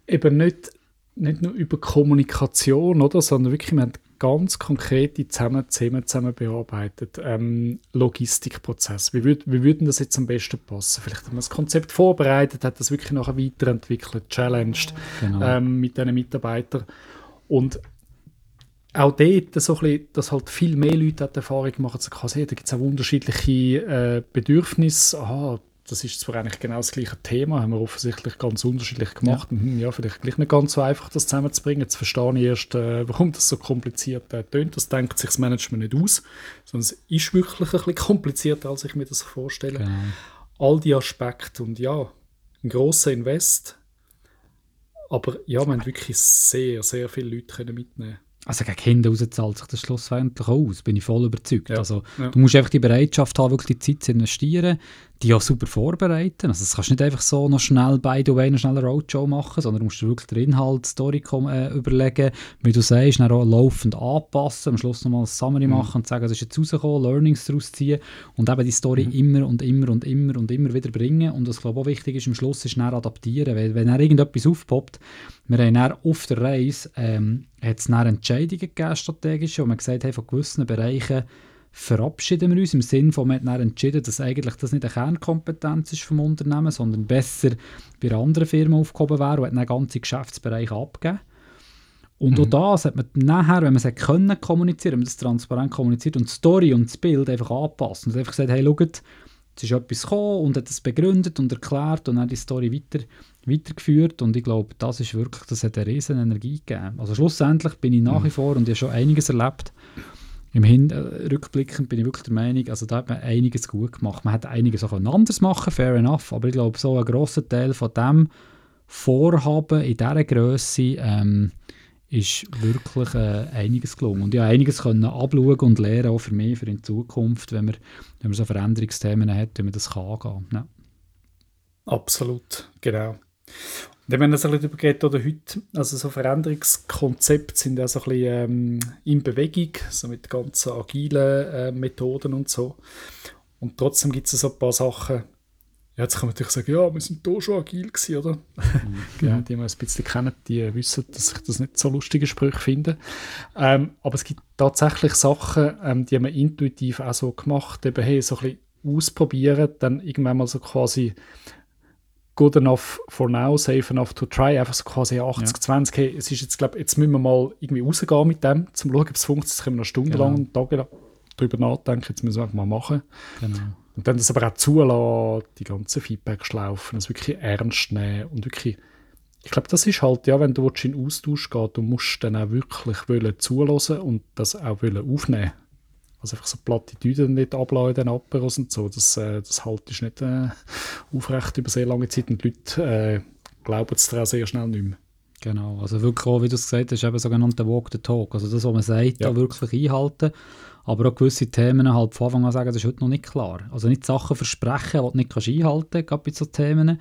eben 0.07 0.37
nicht, 0.37 0.71
nicht 1.19 1.41
nur 1.41 1.53
über 1.53 1.77
Kommunikation, 1.79 3.01
oder, 3.01 3.21
sondern 3.21 3.51
wirklich, 3.51 3.73
wir 3.73 3.81
haben 3.81 3.93
ganz 4.19 4.59
konkrete 4.59 5.27
zusammen, 5.27 5.67
Themen 5.69 6.05
zusammen 6.05 6.33
bearbeitet. 6.33 7.19
Ähm, 7.23 7.79
Logistikprozess. 7.93 9.13
Wie, 9.13 9.23
würd, 9.23 9.43
wie 9.45 9.63
würden 9.63 9.85
das 9.85 9.99
jetzt 9.99 10.17
am 10.17 10.27
besten 10.27 10.59
passen? 10.59 11.01
Vielleicht 11.03 11.25
haben 11.25 11.33
wir 11.33 11.37
das 11.37 11.49
Konzept 11.49 11.91
vorbereitet, 11.91 12.63
hat 12.63 12.79
das 12.79 12.91
wirklich 12.91 13.11
nachher 13.11 13.37
weiterentwickelt, 13.37 14.29
challenged 14.29 14.93
genau. 15.19 15.45
ähm, 15.45 15.79
mit 15.79 15.97
diesen 15.97 16.13
Mitarbeitern. 16.13 16.85
Und 17.47 17.79
auch 18.93 19.11
dort 19.11 19.61
so 19.61 19.75
ein 19.75 19.79
bisschen, 19.79 20.07
dass 20.13 20.31
halt 20.31 20.49
viel 20.49 20.75
mehr 20.75 20.95
Leute 20.95 21.29
die 21.31 21.35
Erfahrung 21.35 21.73
machen, 21.77 21.99
so 22.01 22.09
da 22.09 22.45
gibt 22.45 22.65
es 22.65 22.73
auch 22.73 22.79
unterschiedliche 22.79 23.85
äh, 23.85 24.23
Bedürfnisse. 24.33 25.19
Aha, 25.19 25.59
das 25.87 26.03
ist 26.03 26.19
zwar 26.19 26.35
eigentlich 26.35 26.59
genau 26.59 26.77
das 26.77 26.91
gleiche 26.91 27.17
Thema, 27.23 27.61
haben 27.61 27.71
wir 27.71 27.79
offensichtlich 27.79 28.37
ganz 28.37 28.65
unterschiedlich 28.65 29.13
gemacht. 29.13 29.47
Ja, 29.51 29.57
hm, 29.57 29.79
ja 29.79 29.91
vielleicht 29.91 30.21
gleich 30.21 30.37
nicht 30.37 30.49
ganz 30.49 30.73
so 30.73 30.81
einfach, 30.81 31.09
das 31.09 31.23
zusammenzubringen. 31.23 31.81
Jetzt 31.81 31.95
verstehe 31.95 32.33
ich 32.35 32.43
erst, 32.43 32.75
äh, 32.75 33.07
warum 33.07 33.31
das 33.31 33.47
so 33.47 33.55
kompliziert 33.55 34.33
äh, 34.33 34.43
tönt. 34.43 34.75
Das 34.75 34.89
denkt 34.89 35.17
sich 35.17 35.29
das 35.29 35.39
Management 35.39 35.83
nicht 35.83 36.03
aus, 36.03 36.23
sondern 36.65 36.81
es 36.81 36.91
ist 37.07 37.33
wirklich 37.33 37.61
ein 37.61 37.71
bisschen 37.71 37.95
komplizierter, 37.95 38.69
als 38.69 38.83
ich 38.83 38.95
mir 38.95 39.05
das 39.05 39.21
vorstelle. 39.21 39.79
Genau. 39.79 39.99
All 40.59 40.79
die 40.79 40.93
Aspekte 40.93 41.63
und 41.63 41.79
ja, 41.79 42.11
ein 42.63 42.69
grosser 42.69 43.13
Invest, 43.13 43.77
aber 45.09 45.37
ja, 45.45 45.63
man 45.63 45.85
wirklich 45.85 46.17
sehr, 46.17 46.83
sehr 46.83 47.07
viele 47.07 47.35
Leute 47.35 47.55
können 47.55 47.75
mitnehmen 47.75 48.19
also 48.47 48.63
gegen 48.63 48.77
Kinder 48.77 49.09
raus 49.09 49.23
zahlt 49.29 49.57
sich 49.57 49.67
das 49.67 49.81
schlussendlich 49.81 50.47
aus, 50.47 50.81
bin 50.81 50.95
ich 50.95 51.03
voll 51.03 51.25
überzeugt. 51.25 51.69
Ja, 51.69 51.77
also 51.77 52.03
ja. 52.17 52.29
du 52.29 52.39
musst 52.39 52.55
einfach 52.55 52.69
die 52.69 52.79
Bereitschaft 52.79 53.37
haben, 53.37 53.51
wirklich 53.51 53.77
die 53.77 53.93
Zeit 53.93 54.03
zu 54.03 54.13
investieren, 54.13 54.79
die 55.23 55.33
auch 55.33 55.41
super 55.41 55.65
vorbereiten. 55.65 56.47
Also 56.47 56.63
das 56.63 56.75
kannst 56.75 56.89
du 56.89 56.93
nicht 56.93 57.01
einfach 57.01 57.21
so 57.21 57.49
noch 57.49 57.59
schnell 57.59 57.97
by 57.99 58.23
the 58.25 58.35
way, 58.35 58.49
noch 58.51 58.59
schnell 58.59 58.77
eine 58.77 58.87
Roadshow 58.87 59.25
machen, 59.25 59.61
sondern 59.61 59.79
du 59.79 59.85
musst 59.85 60.01
dir 60.01 60.07
wirklich 60.07 60.27
den 60.27 60.49
Inhalt, 60.49 60.85
die 60.85 60.89
Story 60.89 61.23
äh, 61.49 61.73
überlegen, 61.73 62.31
wie 62.61 62.71
du 62.71 62.81
sagst, 62.81 63.19
dann 63.19 63.31
auch 63.31 63.43
laufend 63.43 63.95
anpassen, 63.95 64.73
am 64.73 64.77
Schluss 64.77 65.03
nochmal 65.03 65.23
ein 65.23 65.27
Summary 65.27 65.67
mhm. 65.67 65.73
machen 65.73 65.97
und 65.97 66.07
sagen, 66.07 66.25
es 66.25 66.31
ist 66.31 66.41
jetzt 66.41 66.57
rausgekommen, 66.57 67.03
Learnings 67.03 67.45
daraus 67.45 67.71
ziehen 67.71 67.99
und 68.35 68.49
eben 68.49 68.65
die 68.65 68.71
Story 68.71 69.05
mhm. 69.05 69.11
immer 69.11 69.47
und 69.47 69.61
immer 69.61 69.89
und 69.89 70.05
immer 70.05 70.37
und 70.37 70.51
immer 70.51 70.73
wieder 70.73 70.91
bringen 70.91 71.31
und 71.31 71.47
was 71.47 71.61
glaube 71.61 71.79
ich 71.79 71.81
auch 71.81 71.87
wichtig 71.87 72.15
ist, 72.17 72.27
am 72.27 72.35
Schluss 72.35 72.63
ist 72.65 72.77
dann 72.77 72.93
adaptieren, 72.93 73.55
weil 73.55 73.73
wenn 73.73 73.87
dann 73.87 73.99
irgendetwas 73.99 74.45
aufpoppt, 74.45 74.99
wir 75.47 75.57
haben 75.57 75.73
dann 75.73 75.93
auf 76.03 76.27
der 76.27 76.41
Reise 76.41 76.91
ähm, 76.95 77.45
hat 77.61 77.79
es 77.79 77.85
dann 77.85 78.07
Entscheidungen 78.07 78.59
gegeben, 78.59 78.95
strategische, 78.95 79.63
wo 79.63 79.65
man 79.65 79.77
gesagt 79.77 80.03
hat, 80.03 80.13
von 80.13 80.27
gewissen 80.27 80.65
Bereichen 80.65 81.23
verabschieden 81.79 82.51
wir 82.51 82.59
uns 82.59 82.73
im 82.73 82.81
Sinne 82.81 83.11
von, 83.11 83.27
man 83.27 83.47
hat 83.47 83.61
entschieden, 83.61 84.01
dass 84.01 84.19
eigentlich 84.19 84.55
das 84.55 84.71
nicht 84.71 84.83
eine 84.83 84.91
Kernkompetenz 84.91 85.93
ist 85.93 86.01
vom 86.01 86.19
Unternehmen, 86.19 86.71
sondern 86.71 87.05
besser 87.05 87.51
bei 88.01 88.11
anderen 88.11 88.47
Firmen 88.47 88.79
aufgehoben 88.79 89.19
wäre 89.19 89.41
und 89.41 89.47
hat 89.47 89.55
dann 89.55 89.65
ganze 89.67 89.99
Geschäftsbereiche 89.99 90.73
abgegeben. 90.73 91.19
Und 92.17 92.39
mhm. 92.39 92.45
auch 92.45 92.73
das 92.73 92.85
hat 92.85 92.95
man 92.95 93.05
nachher, 93.13 93.61
wenn 93.61 93.73
man 93.73 93.83
es 93.83 93.95
können 93.95 94.41
kommunizieren, 94.41 94.93
wenn 94.93 94.99
man 95.01 95.05
das 95.05 95.17
transparent 95.17 95.71
kommuniziert 95.71 96.17
und 96.17 96.25
die 96.27 96.33
Story 96.33 96.73
und 96.73 96.85
das 96.85 96.97
Bild 96.97 97.29
einfach 97.29 97.51
anpasst 97.51 98.07
und 98.07 98.17
einfach 98.17 98.31
gesagt, 98.31 98.49
hey, 98.49 98.63
schaut, 98.63 99.03
es 99.55 99.63
ist 99.63 99.71
etwas 99.71 100.01
gekommen 100.01 100.45
und 100.45 100.57
hat 100.57 100.69
es 100.69 100.81
begründet 100.81 101.39
und 101.39 101.51
erklärt 101.51 102.09
und 102.09 102.15
dann 102.15 102.27
die 102.27 102.35
Story 102.35 102.73
weiter, 102.73 103.05
weitergeführt 103.45 104.23
und 104.23 104.35
ich 104.35 104.43
glaube, 104.43 104.73
das 104.79 104.99
ist 104.99 105.13
wirklich, 105.13 105.43
das 105.43 105.63
hat 105.63 105.77
eine 105.77 105.85
riesen 105.85 106.19
Energie 106.19 106.59
gegeben. 106.65 106.99
Also 106.99 107.13
schlussendlich 107.13 107.75
bin 107.75 107.93
ich 107.93 108.01
nach 108.01 108.23
wie 108.23 108.29
mhm. 108.29 108.31
vor 108.31 108.55
und 108.55 108.63
ich 108.63 108.69
habe 108.69 108.75
schon 108.75 108.89
einiges 108.89 109.29
erlebt, 109.29 109.71
im 110.57 110.63
Hin 110.63 110.89
äh, 110.89 111.27
rückblickend 111.31 111.87
bin 111.87 111.99
ich 111.99 112.05
wirklich 112.05 112.23
der 112.23 112.33
Meinung, 112.33 112.67
also 112.69 112.87
da 112.87 112.97
hat 112.97 113.09
man 113.09 113.19
einiges 113.19 113.67
gut 113.67 113.99
gemacht. 113.99 114.25
Man 114.25 114.33
hat 114.33 114.47
einiges 114.47 114.83
auch 114.83 114.91
anders 114.91 115.39
machen, 115.39 115.71
fair 115.71 115.93
enough, 115.93 116.33
aber 116.33 116.47
ich 116.47 116.53
glaube, 116.53 116.79
so 116.79 116.97
ein 116.97 117.05
grosser 117.05 117.47
Teil 117.47 117.75
von 117.75 117.93
dem 117.93 118.29
Vorhaben 118.87 119.81
in 119.81 119.95
dieser 119.95 120.23
Größe 120.23 120.95
ähm, 120.97 121.51
ist 122.09 122.47
wirklich 122.59 123.13
äh, 123.13 123.45
einiges 123.53 123.97
gelungen. 123.97 124.23
Und 124.23 124.33
habe 124.33 124.47
einiges 124.47 124.81
können 124.81 125.05
abschauen 125.05 125.59
und 125.59 125.77
lernen, 125.77 126.09
auch 126.09 126.17
für 126.17 126.33
mich, 126.33 126.57
für 126.57 126.65
in 126.65 126.81
Zukunft, 126.81 127.51
wenn 127.51 127.65
man, 127.65 127.75
wenn 128.21 128.31
man 128.31 128.33
so 128.33 128.45
Veränderungsthemen 128.45 129.31
hat, 129.31 129.59
wie 129.59 129.63
man 129.63 129.73
das 129.73 129.91
kann 129.91 130.07
angehen. 130.07 130.47
Ja. 130.53 130.67
Absolut, 131.85 132.67
genau. 132.81 133.15
Wenn 134.09 134.31
es 134.31 134.45
ein 134.45 134.51
bisschen 134.51 134.77
geht, 134.77 135.03
oder 135.03 135.19
heute, 135.19 135.61
also 135.75 135.97
so 135.97 136.09
Veränderungskonzepte 136.09 137.57
sind 137.57 137.77
ja 137.77 137.87
so 137.89 137.99
ein 137.99 138.05
bisschen 138.05 138.49
ähm, 138.51 138.79
in 139.03 139.21
Bewegung, 139.21 139.73
so 139.89 140.07
mit 140.07 140.29
ganzen 140.29 140.71
agilen 140.71 141.47
äh, 141.53 141.71
Methoden 141.73 142.33
und 142.33 142.47
so. 142.47 142.77
Und 143.59 143.77
trotzdem 143.77 144.13
gibt 144.13 144.31
es 144.31 144.39
so 144.39 144.53
ein 144.53 144.59
paar 144.59 144.71
Sachen, 144.71 145.23
jetzt 145.97 146.15
kann 146.15 146.27
man 146.27 146.33
natürlich 146.33 146.53
sagen, 146.53 146.71
ja, 146.71 146.93
wir 146.93 147.01
sind 147.01 147.25
da 147.25 147.41
schon 147.41 147.59
agil 147.59 147.89
gewesen, 147.89 148.17
oder? 148.17 148.35
Mhm. 148.35 149.03
ja, 149.27 149.41
die 149.41 149.57
wir 149.57 149.63
ein 149.63 149.77
bisschen 149.77 150.05
kennen, 150.05 150.33
die 150.47 150.73
wissen, 150.73 151.05
dass 151.11 151.33
ich 151.33 151.39
das 151.39 151.59
nicht 151.59 151.77
so 151.77 151.89
lustige 151.89 152.27
Sprüche 152.27 152.59
finde. 152.59 152.97
Ähm, 153.55 153.95
aber 154.03 154.15
es 154.15 154.23
gibt 154.23 154.41
tatsächlich 154.55 155.15
Sachen, 155.15 155.77
ähm, 155.83 156.05
die 156.05 156.19
wir 156.19 156.29
intuitiv 156.29 156.99
auch 157.01 157.13
so 157.13 157.31
gemacht, 157.31 157.85
eben, 157.85 158.03
hey, 158.03 158.21
so 158.21 158.37
ein 158.37 158.41
bisschen 158.41 158.59
ausprobieren, 158.95 159.69
dann 159.79 159.99
irgendwann 159.99 160.37
mal 160.37 160.47
so 160.47 160.59
quasi 160.59 161.13
good 162.37 162.55
enough 162.55 162.99
for 163.09 163.29
now, 163.29 163.57
safe 163.57 163.91
enough 163.91 164.13
to 164.13 164.25
try, 164.25 164.57
einfach 164.57 164.73
so 164.73 164.85
quasi 164.85 165.19
80-20, 165.19 165.69
ja. 165.69 165.97
hey, 165.97 166.15
es 166.17 166.31
ist 166.31 166.41
jetzt, 166.41 166.57
glaube 166.57 166.79
jetzt 166.79 166.97
müssen 166.97 167.11
wir 167.11 167.19
mal 167.19 167.51
irgendwie 167.59 167.81
rausgehen 167.81 168.27
mit 168.27 168.43
dem, 168.43 168.67
zum 168.73 168.91
schauen, 168.91 169.01
ob 169.01 169.15
es 169.15 169.25
funktioniert, 169.25 169.63
können 169.63 169.75
wir 169.75 169.81
noch 169.81 169.85
stundenlang 169.85 170.35
genau. 170.35 170.65
Tage 170.65 170.87
darüber 171.35 171.57
nachdenken, 171.57 172.05
jetzt 172.09 172.23
müssen 172.23 172.37
wir 172.37 172.43
einfach 172.43 172.55
mal 172.55 172.65
machen. 172.65 173.01
Genau. 173.41 173.57
Und 173.97 174.07
dann 174.07 174.17
das 174.17 174.29
aber 174.29 174.47
auch 174.47 174.53
zulassen, 174.53 175.47
die 175.57 175.63
ganzen 175.63 176.01
Feedbacks 176.01 176.53
laufen, 176.53 176.95
das 176.95 177.09
wirklich 177.09 177.37
ernst 177.39 177.91
nehmen 177.91 178.29
und 178.29 178.45
wirklich, 178.45 178.77
ich 179.43 179.51
glaube, 179.51 179.67
das 179.67 179.87
ist 179.87 180.01
halt, 180.03 180.27
ja, 180.27 180.39
wenn 180.39 180.53
du 180.53 180.69
in 180.83 181.05
Austausch 181.05 181.49
gehst, 181.49 181.77
du 181.77 181.81
musst 181.81 182.23
dann 182.23 182.35
auch 182.35 182.51
wirklich 182.51 183.09
wollen 183.09 183.39
zulassen 183.39 183.99
und 183.99 184.21
das 184.35 184.55
auch 184.55 184.83
wollen 184.83 185.11
aufnehmen 185.11 185.51
also 186.19 186.35
einfach 186.35 186.47
so 186.47 186.57
Plattitüden 186.63 187.33
nicht 187.33 187.53
abladen, 187.53 187.93
den 187.93 188.09
Aperos 188.09 188.57
und 188.57 188.71
so, 188.71 188.89
das, 188.89 189.17
äh, 189.17 189.41
das 189.41 189.65
halte 189.65 189.91
ich 189.91 190.01
nicht 190.01 190.21
äh, 190.21 190.49
aufrecht 191.13 191.57
über 191.57 191.69
sehr 191.69 191.85
lange 191.85 192.07
Zeit 192.09 192.29
und 192.29 192.43
die 192.43 192.49
Leute 192.49 192.83
äh, 192.83 193.21
glauben 193.63 193.95
es 193.95 194.07
dir 194.07 194.21
auch 194.21 194.25
sehr 194.25 194.47
schnell 194.47 194.67
nicht 194.67 194.83
mehr. 194.83 194.97
Genau, 195.41 195.79
also 195.81 196.01
wirklich 196.01 196.25
auch, 196.25 196.41
wie 196.41 196.49
du 196.49 196.55
es 196.55 196.63
gesagt 196.63 196.91
hast, 196.91 197.03
eben 197.03 197.19
sogenannte 197.19 197.67
Walk 197.67 197.89
the 197.91 197.99
Talk, 197.99 198.33
also 198.33 198.47
das, 198.47 198.63
was 198.63 198.73
man 198.73 198.81
sagt, 198.81 199.19
ja. 199.19 199.29
da 199.29 199.35
wirklich 199.35 199.85
einhalten, 199.85 200.31
aber 200.83 201.09
auch 201.09 201.15
gewisse 201.15 201.51
Themen 201.51 201.93
halt 201.93 202.15
von 202.15 202.25
Anfang 202.25 202.45
an 202.45 202.51
sagen, 202.51 202.67
das 202.67 202.77
ist 202.77 202.85
heute 202.85 203.01
noch 203.01 203.09
nicht 203.09 203.25
klar. 203.25 203.59
Also 203.71 203.87
nicht 203.87 204.05
Sachen 204.05 204.35
versprechen, 204.35 205.01
die 205.03 205.11
du 205.11 205.17
nicht 205.17 205.29
kannst 205.29 205.47
einhalten 205.49 205.89
kannst, 205.91 206.07
gerade 206.07 206.23
bei 206.23 206.31
so 206.31 206.45
Themen, 206.45 206.99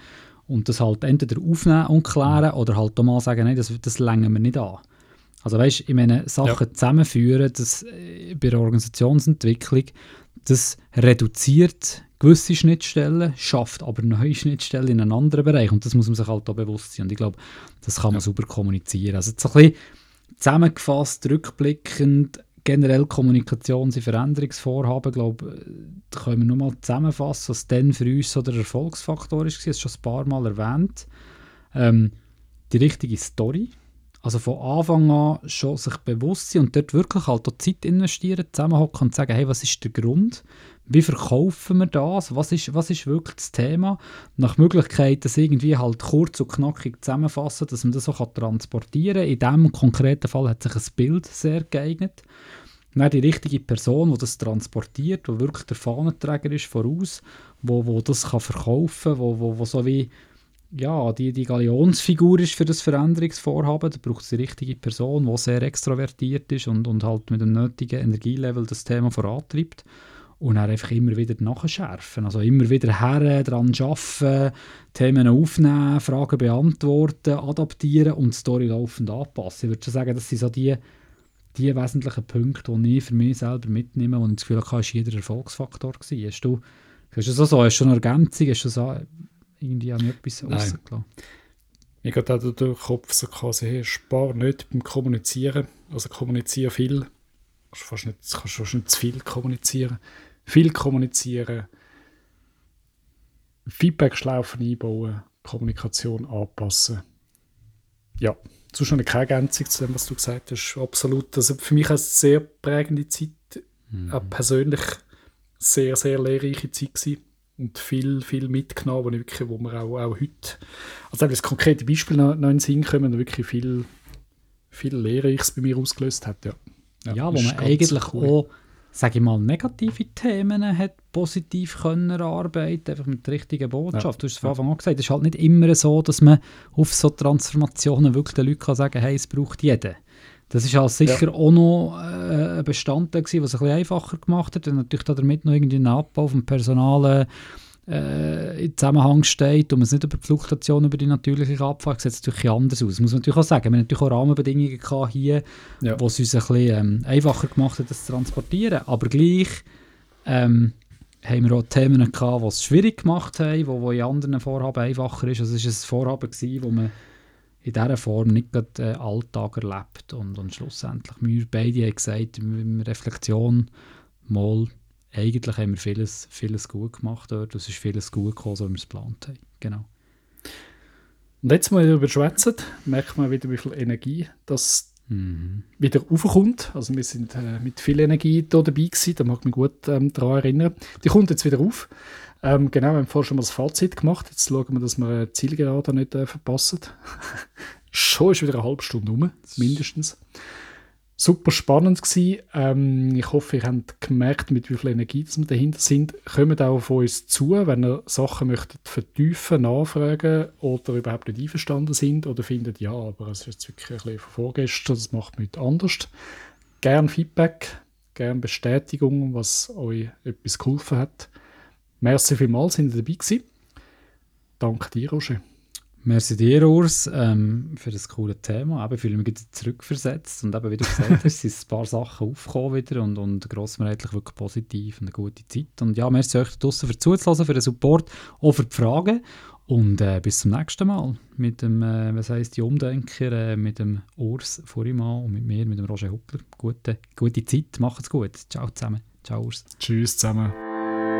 und 0.48 0.68
das 0.68 0.80
halt 0.80 1.04
entweder 1.04 1.40
aufnehmen 1.40 1.86
und 1.86 2.04
klären 2.04 2.52
oder 2.52 2.76
halt 2.76 2.98
auch 2.98 3.04
mal 3.04 3.20
sagen, 3.20 3.44
nein, 3.44 3.56
das, 3.56 3.72
das 3.80 3.98
längen 3.98 4.32
wir 4.32 4.40
nicht 4.40 4.56
an. 4.56 4.78
Also 5.46 5.58
weißt, 5.58 5.84
ich 5.86 5.94
meine, 5.94 6.28
Sachen 6.28 6.66
ja. 6.66 6.74
zusammenführen, 6.74 7.52
das 7.56 7.84
äh, 7.84 8.34
bei 8.34 8.50
der 8.50 8.58
Organisationsentwicklung, 8.58 9.84
das 10.44 10.76
reduziert 10.96 12.02
gewisse 12.18 12.56
Schnittstellen, 12.56 13.32
schafft 13.36 13.84
aber 13.84 14.02
neue 14.02 14.34
Schnittstellen 14.34 14.88
in 14.88 15.00
einem 15.00 15.12
anderen 15.12 15.44
Bereich 15.44 15.70
und 15.70 15.86
das 15.86 15.94
muss 15.94 16.08
man 16.08 16.16
sich 16.16 16.26
halt 16.26 16.50
auch 16.50 16.54
bewusst 16.56 16.94
sein 16.94 17.04
und 17.04 17.12
ich 17.12 17.18
glaube, 17.18 17.38
das 17.80 18.00
kann 18.00 18.08
man 18.08 18.14
ja. 18.14 18.20
super 18.22 18.44
kommunizieren. 18.44 19.14
Also 19.14 19.34
so 19.38 19.48
ein 19.50 19.52
bisschen 19.52 19.74
zusammengefasst, 20.36 21.30
rückblickend, 21.30 22.40
generell 22.64 23.02
Kommunikations- 23.02 23.94
und 23.94 24.02
Veränderungsvorhaben, 24.02 25.12
glaube 25.12 25.62
da 26.10 26.20
können 26.24 26.40
wir 26.40 26.46
nur 26.46 26.56
mal 26.56 26.72
zusammenfassen, 26.80 27.50
was 27.50 27.68
dann 27.68 27.92
für 27.92 28.04
uns 28.04 28.32
so 28.32 28.42
der 28.42 28.54
Erfolgsfaktor 28.56 29.46
ist, 29.46 29.58
das 29.58 29.66
ist 29.68 29.80
schon 29.80 29.92
ein 29.92 30.02
paar 30.02 30.26
Mal 30.26 30.46
erwähnt. 30.46 31.06
Ähm, 31.72 32.10
die 32.72 32.78
richtige 32.78 33.16
Story, 33.16 33.70
also 34.26 34.40
von 34.40 34.58
Anfang 34.58 35.08
an 35.08 35.38
schon 35.48 35.76
sich 35.76 35.96
bewusst 35.98 36.50
sein 36.50 36.62
und 36.62 36.74
dort 36.74 36.92
wirklich 36.92 37.28
halt 37.28 37.46
auch 37.46 37.58
Zeit 37.58 37.84
investieren, 37.84 38.44
zusammenhocken 38.50 39.06
und 39.06 39.14
sagen, 39.14 39.32
hey, 39.32 39.46
was 39.46 39.62
ist 39.62 39.84
der 39.84 39.92
Grund? 39.92 40.42
Wie 40.84 41.02
verkaufen 41.02 41.78
wir 41.78 41.86
das? 41.86 42.34
Was 42.34 42.50
ist, 42.50 42.74
was 42.74 42.90
ist 42.90 43.06
wirklich 43.06 43.36
das 43.36 43.52
Thema? 43.52 43.98
Nach 44.36 44.58
Möglichkeit, 44.58 45.24
das 45.24 45.36
irgendwie 45.36 45.76
halt 45.76 46.00
kurz 46.00 46.40
und 46.40 46.50
knackig 46.50 47.04
zusammenfassen, 47.04 47.68
dass 47.68 47.84
man 47.84 47.92
das 47.92 48.08
auch 48.08 48.34
transportieren 48.34 49.22
kann. 49.22 49.28
In 49.28 49.38
diesem 49.38 49.70
konkreten 49.72 50.26
Fall 50.26 50.48
hat 50.48 50.64
sich 50.64 50.74
ein 50.74 50.94
Bild 50.96 51.26
sehr 51.26 51.62
geeignet. 51.62 52.24
Dann 52.96 53.10
die 53.10 53.20
richtige 53.20 53.60
Person, 53.60 54.10
die 54.10 54.18
das 54.18 54.38
transportiert, 54.38 55.28
die 55.28 55.38
wirklich 55.38 55.66
der 55.66 55.76
Fahnenträger 55.76 56.50
ist 56.50 56.66
voraus, 56.66 57.22
wo, 57.62 57.86
wo 57.86 58.00
das 58.00 58.30
kann 58.30 58.40
verkaufen 58.40 59.12
kann, 59.12 59.18
wo, 59.20 59.38
wo, 59.38 59.56
wo 59.56 59.64
so 59.64 59.86
wie 59.86 60.10
ja, 60.72 61.12
die, 61.12 61.32
die 61.32 61.44
Galionsfigur 61.44 62.40
ist 62.40 62.54
für 62.54 62.64
das 62.64 62.82
Veränderungsvorhaben. 62.82 63.90
Da 63.90 63.98
braucht 64.02 64.22
es 64.22 64.30
die 64.30 64.36
richtige 64.36 64.76
Person, 64.76 65.26
die 65.26 65.36
sehr 65.36 65.62
extrovertiert 65.62 66.50
ist 66.52 66.66
und, 66.66 66.88
und 66.88 67.04
halt 67.04 67.30
mit 67.30 67.40
dem 67.40 67.52
nötigen 67.52 68.00
Energielevel 68.00 68.66
das 68.66 68.84
Thema 68.84 69.10
vorantreibt. 69.10 69.84
Und 70.38 70.56
dann 70.56 70.68
einfach 70.68 70.90
immer 70.90 71.16
wieder 71.16 71.34
nachschärfen. 71.38 72.26
Also 72.26 72.40
immer 72.40 72.68
wieder 72.68 73.00
her, 73.00 73.42
daran 73.42 73.72
arbeiten, 73.78 74.54
Themen 74.92 75.28
aufnehmen, 75.28 76.00
Fragen 76.00 76.36
beantworten, 76.36 77.38
adaptieren 77.38 78.12
und 78.12 78.34
die 78.34 78.36
Story 78.36 78.66
laufend 78.66 79.08
anpassen. 79.08 79.68
Ich 79.68 79.76
würde 79.76 79.84
schon 79.84 79.94
sagen, 79.94 80.14
das 80.14 80.28
sind 80.28 80.38
so 80.38 80.50
die, 80.50 80.76
die 81.56 81.74
wesentlichen 81.74 82.24
Punkte, 82.24 82.76
die 82.78 82.98
ich 82.98 83.04
für 83.04 83.14
mich 83.14 83.38
selber 83.38 83.68
mitnehme, 83.70 84.20
wo 84.20 84.26
ich 84.26 84.34
das 84.34 84.42
Gefühl 84.42 84.60
habe, 84.60 84.80
ist 84.80 84.92
jeder 84.92 85.14
Erfolgsfaktor 85.14 85.92
gewesen. 85.92 86.26
Hast 86.26 86.40
du, 86.42 86.60
hast 87.14 87.28
du 87.28 87.32
so, 87.32 87.64
hast 87.64 87.78
du 87.78 87.84
eine 87.84 87.94
Ergänzung, 87.94 88.48
hast 88.48 88.64
du 88.64 88.68
so 88.68 88.94
irgendwie 89.60 89.94
auch 89.94 89.98
nicht 89.98 90.18
etwas 90.18 90.44
rausgelassen. 90.44 91.04
Mir 92.02 92.12
geht 92.12 92.30
auch 92.30 92.38
durch 92.38 92.54
den 92.54 92.76
Kopf 92.76 93.12
so 93.12 93.26
quasi, 93.26 93.66
hey, 93.66 93.84
spar 93.84 94.32
nicht 94.32 94.70
beim 94.70 94.84
Kommunizieren. 94.84 95.66
Also 95.90 96.08
kommuniziere 96.08 96.70
viel. 96.70 97.00
Du 97.00 97.06
kannst 97.72 97.82
fast 97.82 98.06
nicht, 98.06 98.18
kannst 98.32 98.54
fast 98.54 98.74
nicht 98.74 98.90
zu 98.90 99.00
viel 99.00 99.20
kommunizieren. 99.20 99.98
Viel 100.44 100.72
kommunizieren. 100.72 101.66
Feedback-Schlaufen 103.66 104.62
einbauen. 104.62 105.22
Kommunikation 105.42 106.26
anpassen. 106.26 107.02
Ja, 108.20 108.36
sonst 108.72 108.92
noch 108.92 109.04
keine 109.04 109.22
Ergänzung 109.22 109.68
zu 109.68 109.84
dem, 109.84 109.94
was 109.94 110.06
du 110.06 110.14
gesagt 110.14 110.52
hast. 110.52 110.76
Absolut. 110.76 111.36
Also 111.36 111.54
für 111.56 111.74
mich 111.74 111.88
eine 111.88 111.98
sehr 111.98 112.40
prägende 112.40 113.08
Zeit. 113.08 113.30
Mhm. 113.90 114.12
Auch 114.12 114.30
persönlich 114.30 114.80
sehr, 115.58 115.96
sehr 115.96 116.20
lehrreiche 116.20 116.70
Zeit 116.70 116.94
gewesen 116.94 117.25
und 117.58 117.78
viel, 117.78 118.20
viel 118.20 118.48
mitgenommen, 118.48 119.04
wo, 119.04 119.10
ich 119.10 119.18
wirklich, 119.18 119.48
wo 119.48 119.58
wir 119.58 119.82
auch, 119.82 119.98
auch 119.98 120.20
heute, 120.20 120.58
also 121.10 121.26
das 121.26 121.42
konkrete 121.42 121.84
Beispiel 121.84 122.16
noch, 122.16 122.34
noch 122.34 122.48
in 122.48 122.56
den 122.56 122.60
Sinn 122.60 122.84
kommen, 122.84 123.16
wirklich 123.16 123.46
viel, 123.46 123.84
viel 124.68 124.94
Lehrreiches 124.94 125.52
bei 125.52 125.62
mir 125.62 125.76
ausgelöst 125.76 126.26
hat. 126.26 126.44
Ja, 126.44 126.52
ja, 127.04 127.14
ja 127.14 127.26
wo 127.34 127.40
man 127.40 127.56
eigentlich 127.58 128.12
cool. 128.12 128.26
auch, 128.28 128.46
sage 128.90 129.18
ich 129.18 129.24
mal, 129.24 129.38
negative 129.38 130.04
Themen 130.14 130.76
hat 130.76 130.96
positiv 131.12 131.78
können 131.80 132.10
erarbeiten, 132.10 132.90
einfach 132.90 133.06
mit 133.06 133.26
der 133.26 133.34
richtigen 133.34 133.70
Botschaft. 133.70 134.04
Ja. 134.04 134.12
Du 134.12 134.26
hast 134.26 134.32
es 134.32 134.38
von 134.38 134.50
Anfang 134.50 134.70
an 134.70 134.76
gesagt, 134.76 134.98
es 134.98 135.06
ist 135.06 135.10
halt 135.10 135.22
nicht 135.22 135.36
immer 135.36 135.74
so, 135.74 136.02
dass 136.02 136.20
man 136.20 136.40
auf 136.72 136.92
so 136.92 137.08
Transformationen 137.08 138.14
wirklich 138.14 138.34
den 138.34 138.46
Leuten 138.46 138.60
kann 138.60 138.74
sagen 138.74 138.92
kann, 138.92 139.02
hey, 139.02 139.14
es 139.14 139.26
braucht 139.26 139.62
jeden. 139.62 139.96
Das 140.48 140.64
ist 140.64 140.74
halt 140.74 140.90
sicher 140.90 141.26
ja. 141.26 141.32
auch 141.32 141.50
noch 141.50 141.98
äh, 141.98 142.58
ein 142.58 142.64
Bestandteil 142.64 143.22
gewesen, 143.22 143.42
was 143.42 143.54
es 143.54 143.60
ein 143.60 143.64
bisschen 143.64 143.78
einfacher 143.78 144.16
gemacht 144.18 144.54
hat, 144.54 144.68
und 144.68 144.76
natürlich 144.76 145.04
damit 145.04 145.44
noch 145.44 145.52
irgendwie 145.52 145.76
ein 145.76 145.86
Abbau 145.86 146.28
vom 146.28 146.46
Personal 146.46 147.26
äh, 147.88 148.64
in 148.64 148.76
Zusammenhang 148.76 149.22
steht 149.22 149.72
und 149.72 149.80
man 149.80 149.84
es 149.84 149.92
nicht 149.92 150.04
über 150.04 150.16
die 150.16 150.26
Fluktuation, 150.26 150.84
über 150.84 150.96
die 150.96 151.06
natürliche 151.06 151.64
Abfahrt 151.64 152.00
sieht 152.00 152.12
es 152.12 152.26
natürlich 152.26 152.50
anders 152.50 152.82
aus. 152.82 152.90
Das 152.90 153.00
muss 153.00 153.12
man 153.12 153.20
natürlich 153.20 153.36
auch 153.38 153.42
sagen. 153.42 153.64
Wir 153.64 153.78
haben 153.78 153.84
natürlich 153.84 154.02
auch 154.02 154.10
Rahmenbedingungen 154.10 154.78
gehabt 154.78 155.12
hier, 155.12 155.42
ja. 155.80 155.98
wo 155.98 156.06
es 156.06 156.18
uns 156.18 156.34
ein 156.34 156.40
bisschen 156.40 156.56
ähm, 156.56 157.04
einfacher 157.06 157.46
gemacht 157.48 157.78
hat, 157.78 157.90
das 157.90 158.04
zu 158.04 158.12
transportieren. 158.12 158.80
Aber 158.86 159.08
gleich 159.08 159.48
ähm, 160.24 160.72
haben 161.24 161.44
wir 161.44 161.52
auch 161.52 161.62
Themen 161.62 162.10
gehabt, 162.10 162.42
die 162.42 162.46
es 162.46 162.64
schwierig 162.64 163.02
gemacht 163.02 163.38
haben, 163.40 163.66
wo, 163.66 163.80
wo 163.80 163.92
in 163.92 164.02
anderen 164.02 164.40
Vorhaben 164.40 164.82
einfacher 164.82 165.28
ist. 165.28 165.40
Also 165.40 165.54
es 165.54 165.64
war 165.64 165.70
ein 165.70 166.06
Vorhaben, 166.06 166.30
gewesen, 166.30 166.64
wo 166.64 166.70
man 166.70 166.90
in 167.66 167.72
dieser 167.72 167.96
Form 167.96 168.28
nicht 168.28 168.52
gerade 168.52 168.92
äh, 168.92 168.94
Alltag 168.94 169.56
erlebt. 169.56 170.12
Und, 170.12 170.38
und 170.38 170.54
schlussendlich, 170.54 171.16
wir 171.20 171.46
beide 171.50 171.82
haben 171.82 171.96
gesagt, 171.96 172.38
in 172.38 172.80
Reflexion, 172.82 173.72
mal, 174.28 174.68
eigentlich 175.12 175.56
haben 175.58 175.72
wir 175.72 175.76
vieles, 175.76 176.28
vieles 176.30 176.68
gut 176.68 177.00
gemacht 177.00 177.32
dort. 177.32 177.56
Es 177.56 177.68
ist 177.68 177.78
vieles 177.78 178.12
gut 178.12 178.36
gekommen, 178.36 178.54
so 178.54 178.66
wie 178.66 178.74
wir 178.74 178.76
es 178.76 178.88
geplant 178.88 179.26
haben. 179.26 179.38
Genau. 179.58 179.84
Und 181.42 181.50
jetzt 181.50 181.72
mal 181.72 181.84
darüber 181.84 182.06
schwätzen, 182.06 182.54
merkt 182.84 183.18
man 183.18 183.32
wieder, 183.32 183.50
wie 183.50 183.56
viel 183.56 183.72
Energie 183.72 184.28
das 184.46 184.92
mhm. 185.08 185.64
wieder 185.80 186.02
aufkommt. 186.08 186.70
Also 186.72 186.94
wir 186.94 187.02
sind 187.02 187.34
äh, 187.34 187.58
mit 187.58 187.80
viel 187.80 187.98
Energie 187.98 188.46
hier 188.48 188.62
dabei 188.62 188.70
gewesen, 188.70 189.14
da 189.16 189.24
mag 189.24 189.40
ich 189.40 189.46
mich 189.46 189.54
gut 189.54 189.88
ähm, 189.88 190.12
daran 190.12 190.38
erinnern. 190.38 190.74
Die 191.02 191.08
kommt 191.08 191.30
jetzt 191.30 191.44
wieder 191.44 191.58
auf. 191.58 191.88
Ähm, 192.46 192.70
genau, 192.70 192.92
wir 192.92 192.98
haben 192.98 193.06
vorhin 193.08 193.26
schon 193.26 193.36
mal 193.38 193.42
das 193.42 193.50
Fazit 193.50 193.96
gemacht. 193.96 194.26
Jetzt 194.30 194.48
schauen 194.48 194.66
wir, 194.70 194.78
dass 194.78 194.98
wir 194.98 195.26
die 195.26 195.32
Zielgerade 195.32 195.92
nicht 195.92 196.14
äh, 196.14 196.26
verpassen. 196.26 196.78
schon 197.90 198.30
ist 198.30 198.42
wieder 198.42 198.54
eine 198.54 198.62
halbe 198.62 198.84
Stunde 198.84 199.10
rum, 199.10 199.32
mindestens. 199.56 200.16
Super 201.16 201.50
spannend 201.50 202.00
gewesen. 202.00 202.42
Ähm, 202.54 203.16
ich 203.16 203.32
hoffe, 203.32 203.56
ihr 203.56 203.64
habt 203.64 204.00
gemerkt, 204.00 204.52
mit 204.52 204.70
wie 204.70 204.76
viel 204.76 204.90
Energie 204.90 205.26
wir 205.26 205.44
dahinter 205.44 205.80
sind. 205.80 206.14
Kommt 206.24 206.62
auch 206.62 206.76
auf 206.76 206.90
uns 206.90 207.26
zu, 207.26 207.50
wenn 207.66 207.84
ihr 207.84 208.04
Sachen 208.06 208.46
möchtet 208.46 208.88
vertiefen, 208.88 209.62
nachfragen 209.62 210.50
oder 210.60 210.92
überhaupt 210.92 211.26
nicht 211.26 211.40
einverstanden 211.40 211.94
sind 211.94 212.28
oder 212.28 212.44
findet, 212.44 212.78
ja, 212.78 212.92
aber 212.92 213.26
es 213.26 213.44
ist 213.48 213.66
wirklich 213.66 213.90
ein 213.90 213.96
bisschen 213.96 214.18
von 214.20 214.32
vorgestern, 214.32 214.94
das 214.94 215.10
macht 215.10 215.40
mich 215.40 215.58
anders. 215.58 216.08
Gern 216.80 217.08
Feedback, 217.08 217.80
gern 218.14 218.40
Bestätigung, 218.40 219.34
was 219.34 219.72
euch 219.76 220.10
etwas 220.22 220.58
geholfen 220.58 220.98
hat. 220.98 221.28
Merci 222.06 222.36
vielmals, 222.36 222.74
sind 222.74 222.94
ihr 222.94 223.02
dabei 223.02 223.14
gewesen. 223.14 223.42
Danke 224.60 224.90
dir, 224.90 225.10
Roger. 225.10 225.40
Merci 226.04 226.36
dir, 226.36 226.68
Urs, 226.68 227.10
ähm, 227.12 227.72
für 227.74 227.90
das 227.90 228.08
coole 228.08 228.40
Thema. 228.40 228.84
Eben 228.84 228.96
fühle 228.96 229.16
mich 229.16 229.26
wieder 229.26 229.40
zurückversetzt 229.50 230.44
und 230.44 230.54
eben, 230.54 230.70
wie 230.70 230.76
du 230.76 230.84
gesagt 230.84 231.24
hast, 231.24 231.40
sind 231.40 231.52
ein 231.52 231.68
paar 231.68 231.84
Sachen 231.84 232.28
aufgekommen 232.28 232.74
wieder 232.74 233.02
und, 233.02 233.18
und 233.18 233.50
grossmehrheitlich 233.50 234.12
wirklich 234.12 234.36
positiv 234.36 235.00
und 235.00 235.08
eine 235.08 235.10
gute 235.14 235.48
Zeit. 235.48 235.82
Und 235.82 235.96
ja, 235.96 236.08
merci 236.08 236.38
euch 236.38 236.56
draußen 236.56 236.88
für 236.88 236.96
zuzulassen, 236.96 237.44
für 237.44 237.54
den 237.54 237.60
Support, 237.60 238.08
auch 238.40 238.52
für 238.52 238.66
die 238.66 238.76
Fragen 238.76 239.24
und 239.66 240.00
äh, 240.00 240.20
bis 240.22 240.38
zum 240.38 240.52
nächsten 240.52 240.86
Mal 240.86 241.16
mit 241.36 241.60
dem, 241.60 241.82
äh, 241.82 242.14
was 242.14 242.30
heisst, 242.30 242.56
die 242.56 242.62
Umdenker, 242.62 243.32
äh, 243.32 243.56
mit 243.56 243.80
dem 243.80 244.02
Urs 244.14 244.62
Furimann 244.64 245.24
und 245.24 245.32
mit 245.32 245.44
mir, 245.44 245.66
mit 245.66 245.80
dem 245.80 245.86
Roger 245.86 246.12
Huckler. 246.12 246.38
Gute, 246.56 246.98
gute 247.16 247.44
Zeit, 247.44 247.80
macht's 247.80 248.08
gut. 248.08 248.36
Ciao 248.48 248.70
zusammen. 248.70 249.00
Ciao, 249.24 249.42
Urs. 249.42 249.64
Tschüss 249.80 250.16
zusammen. 250.16 250.52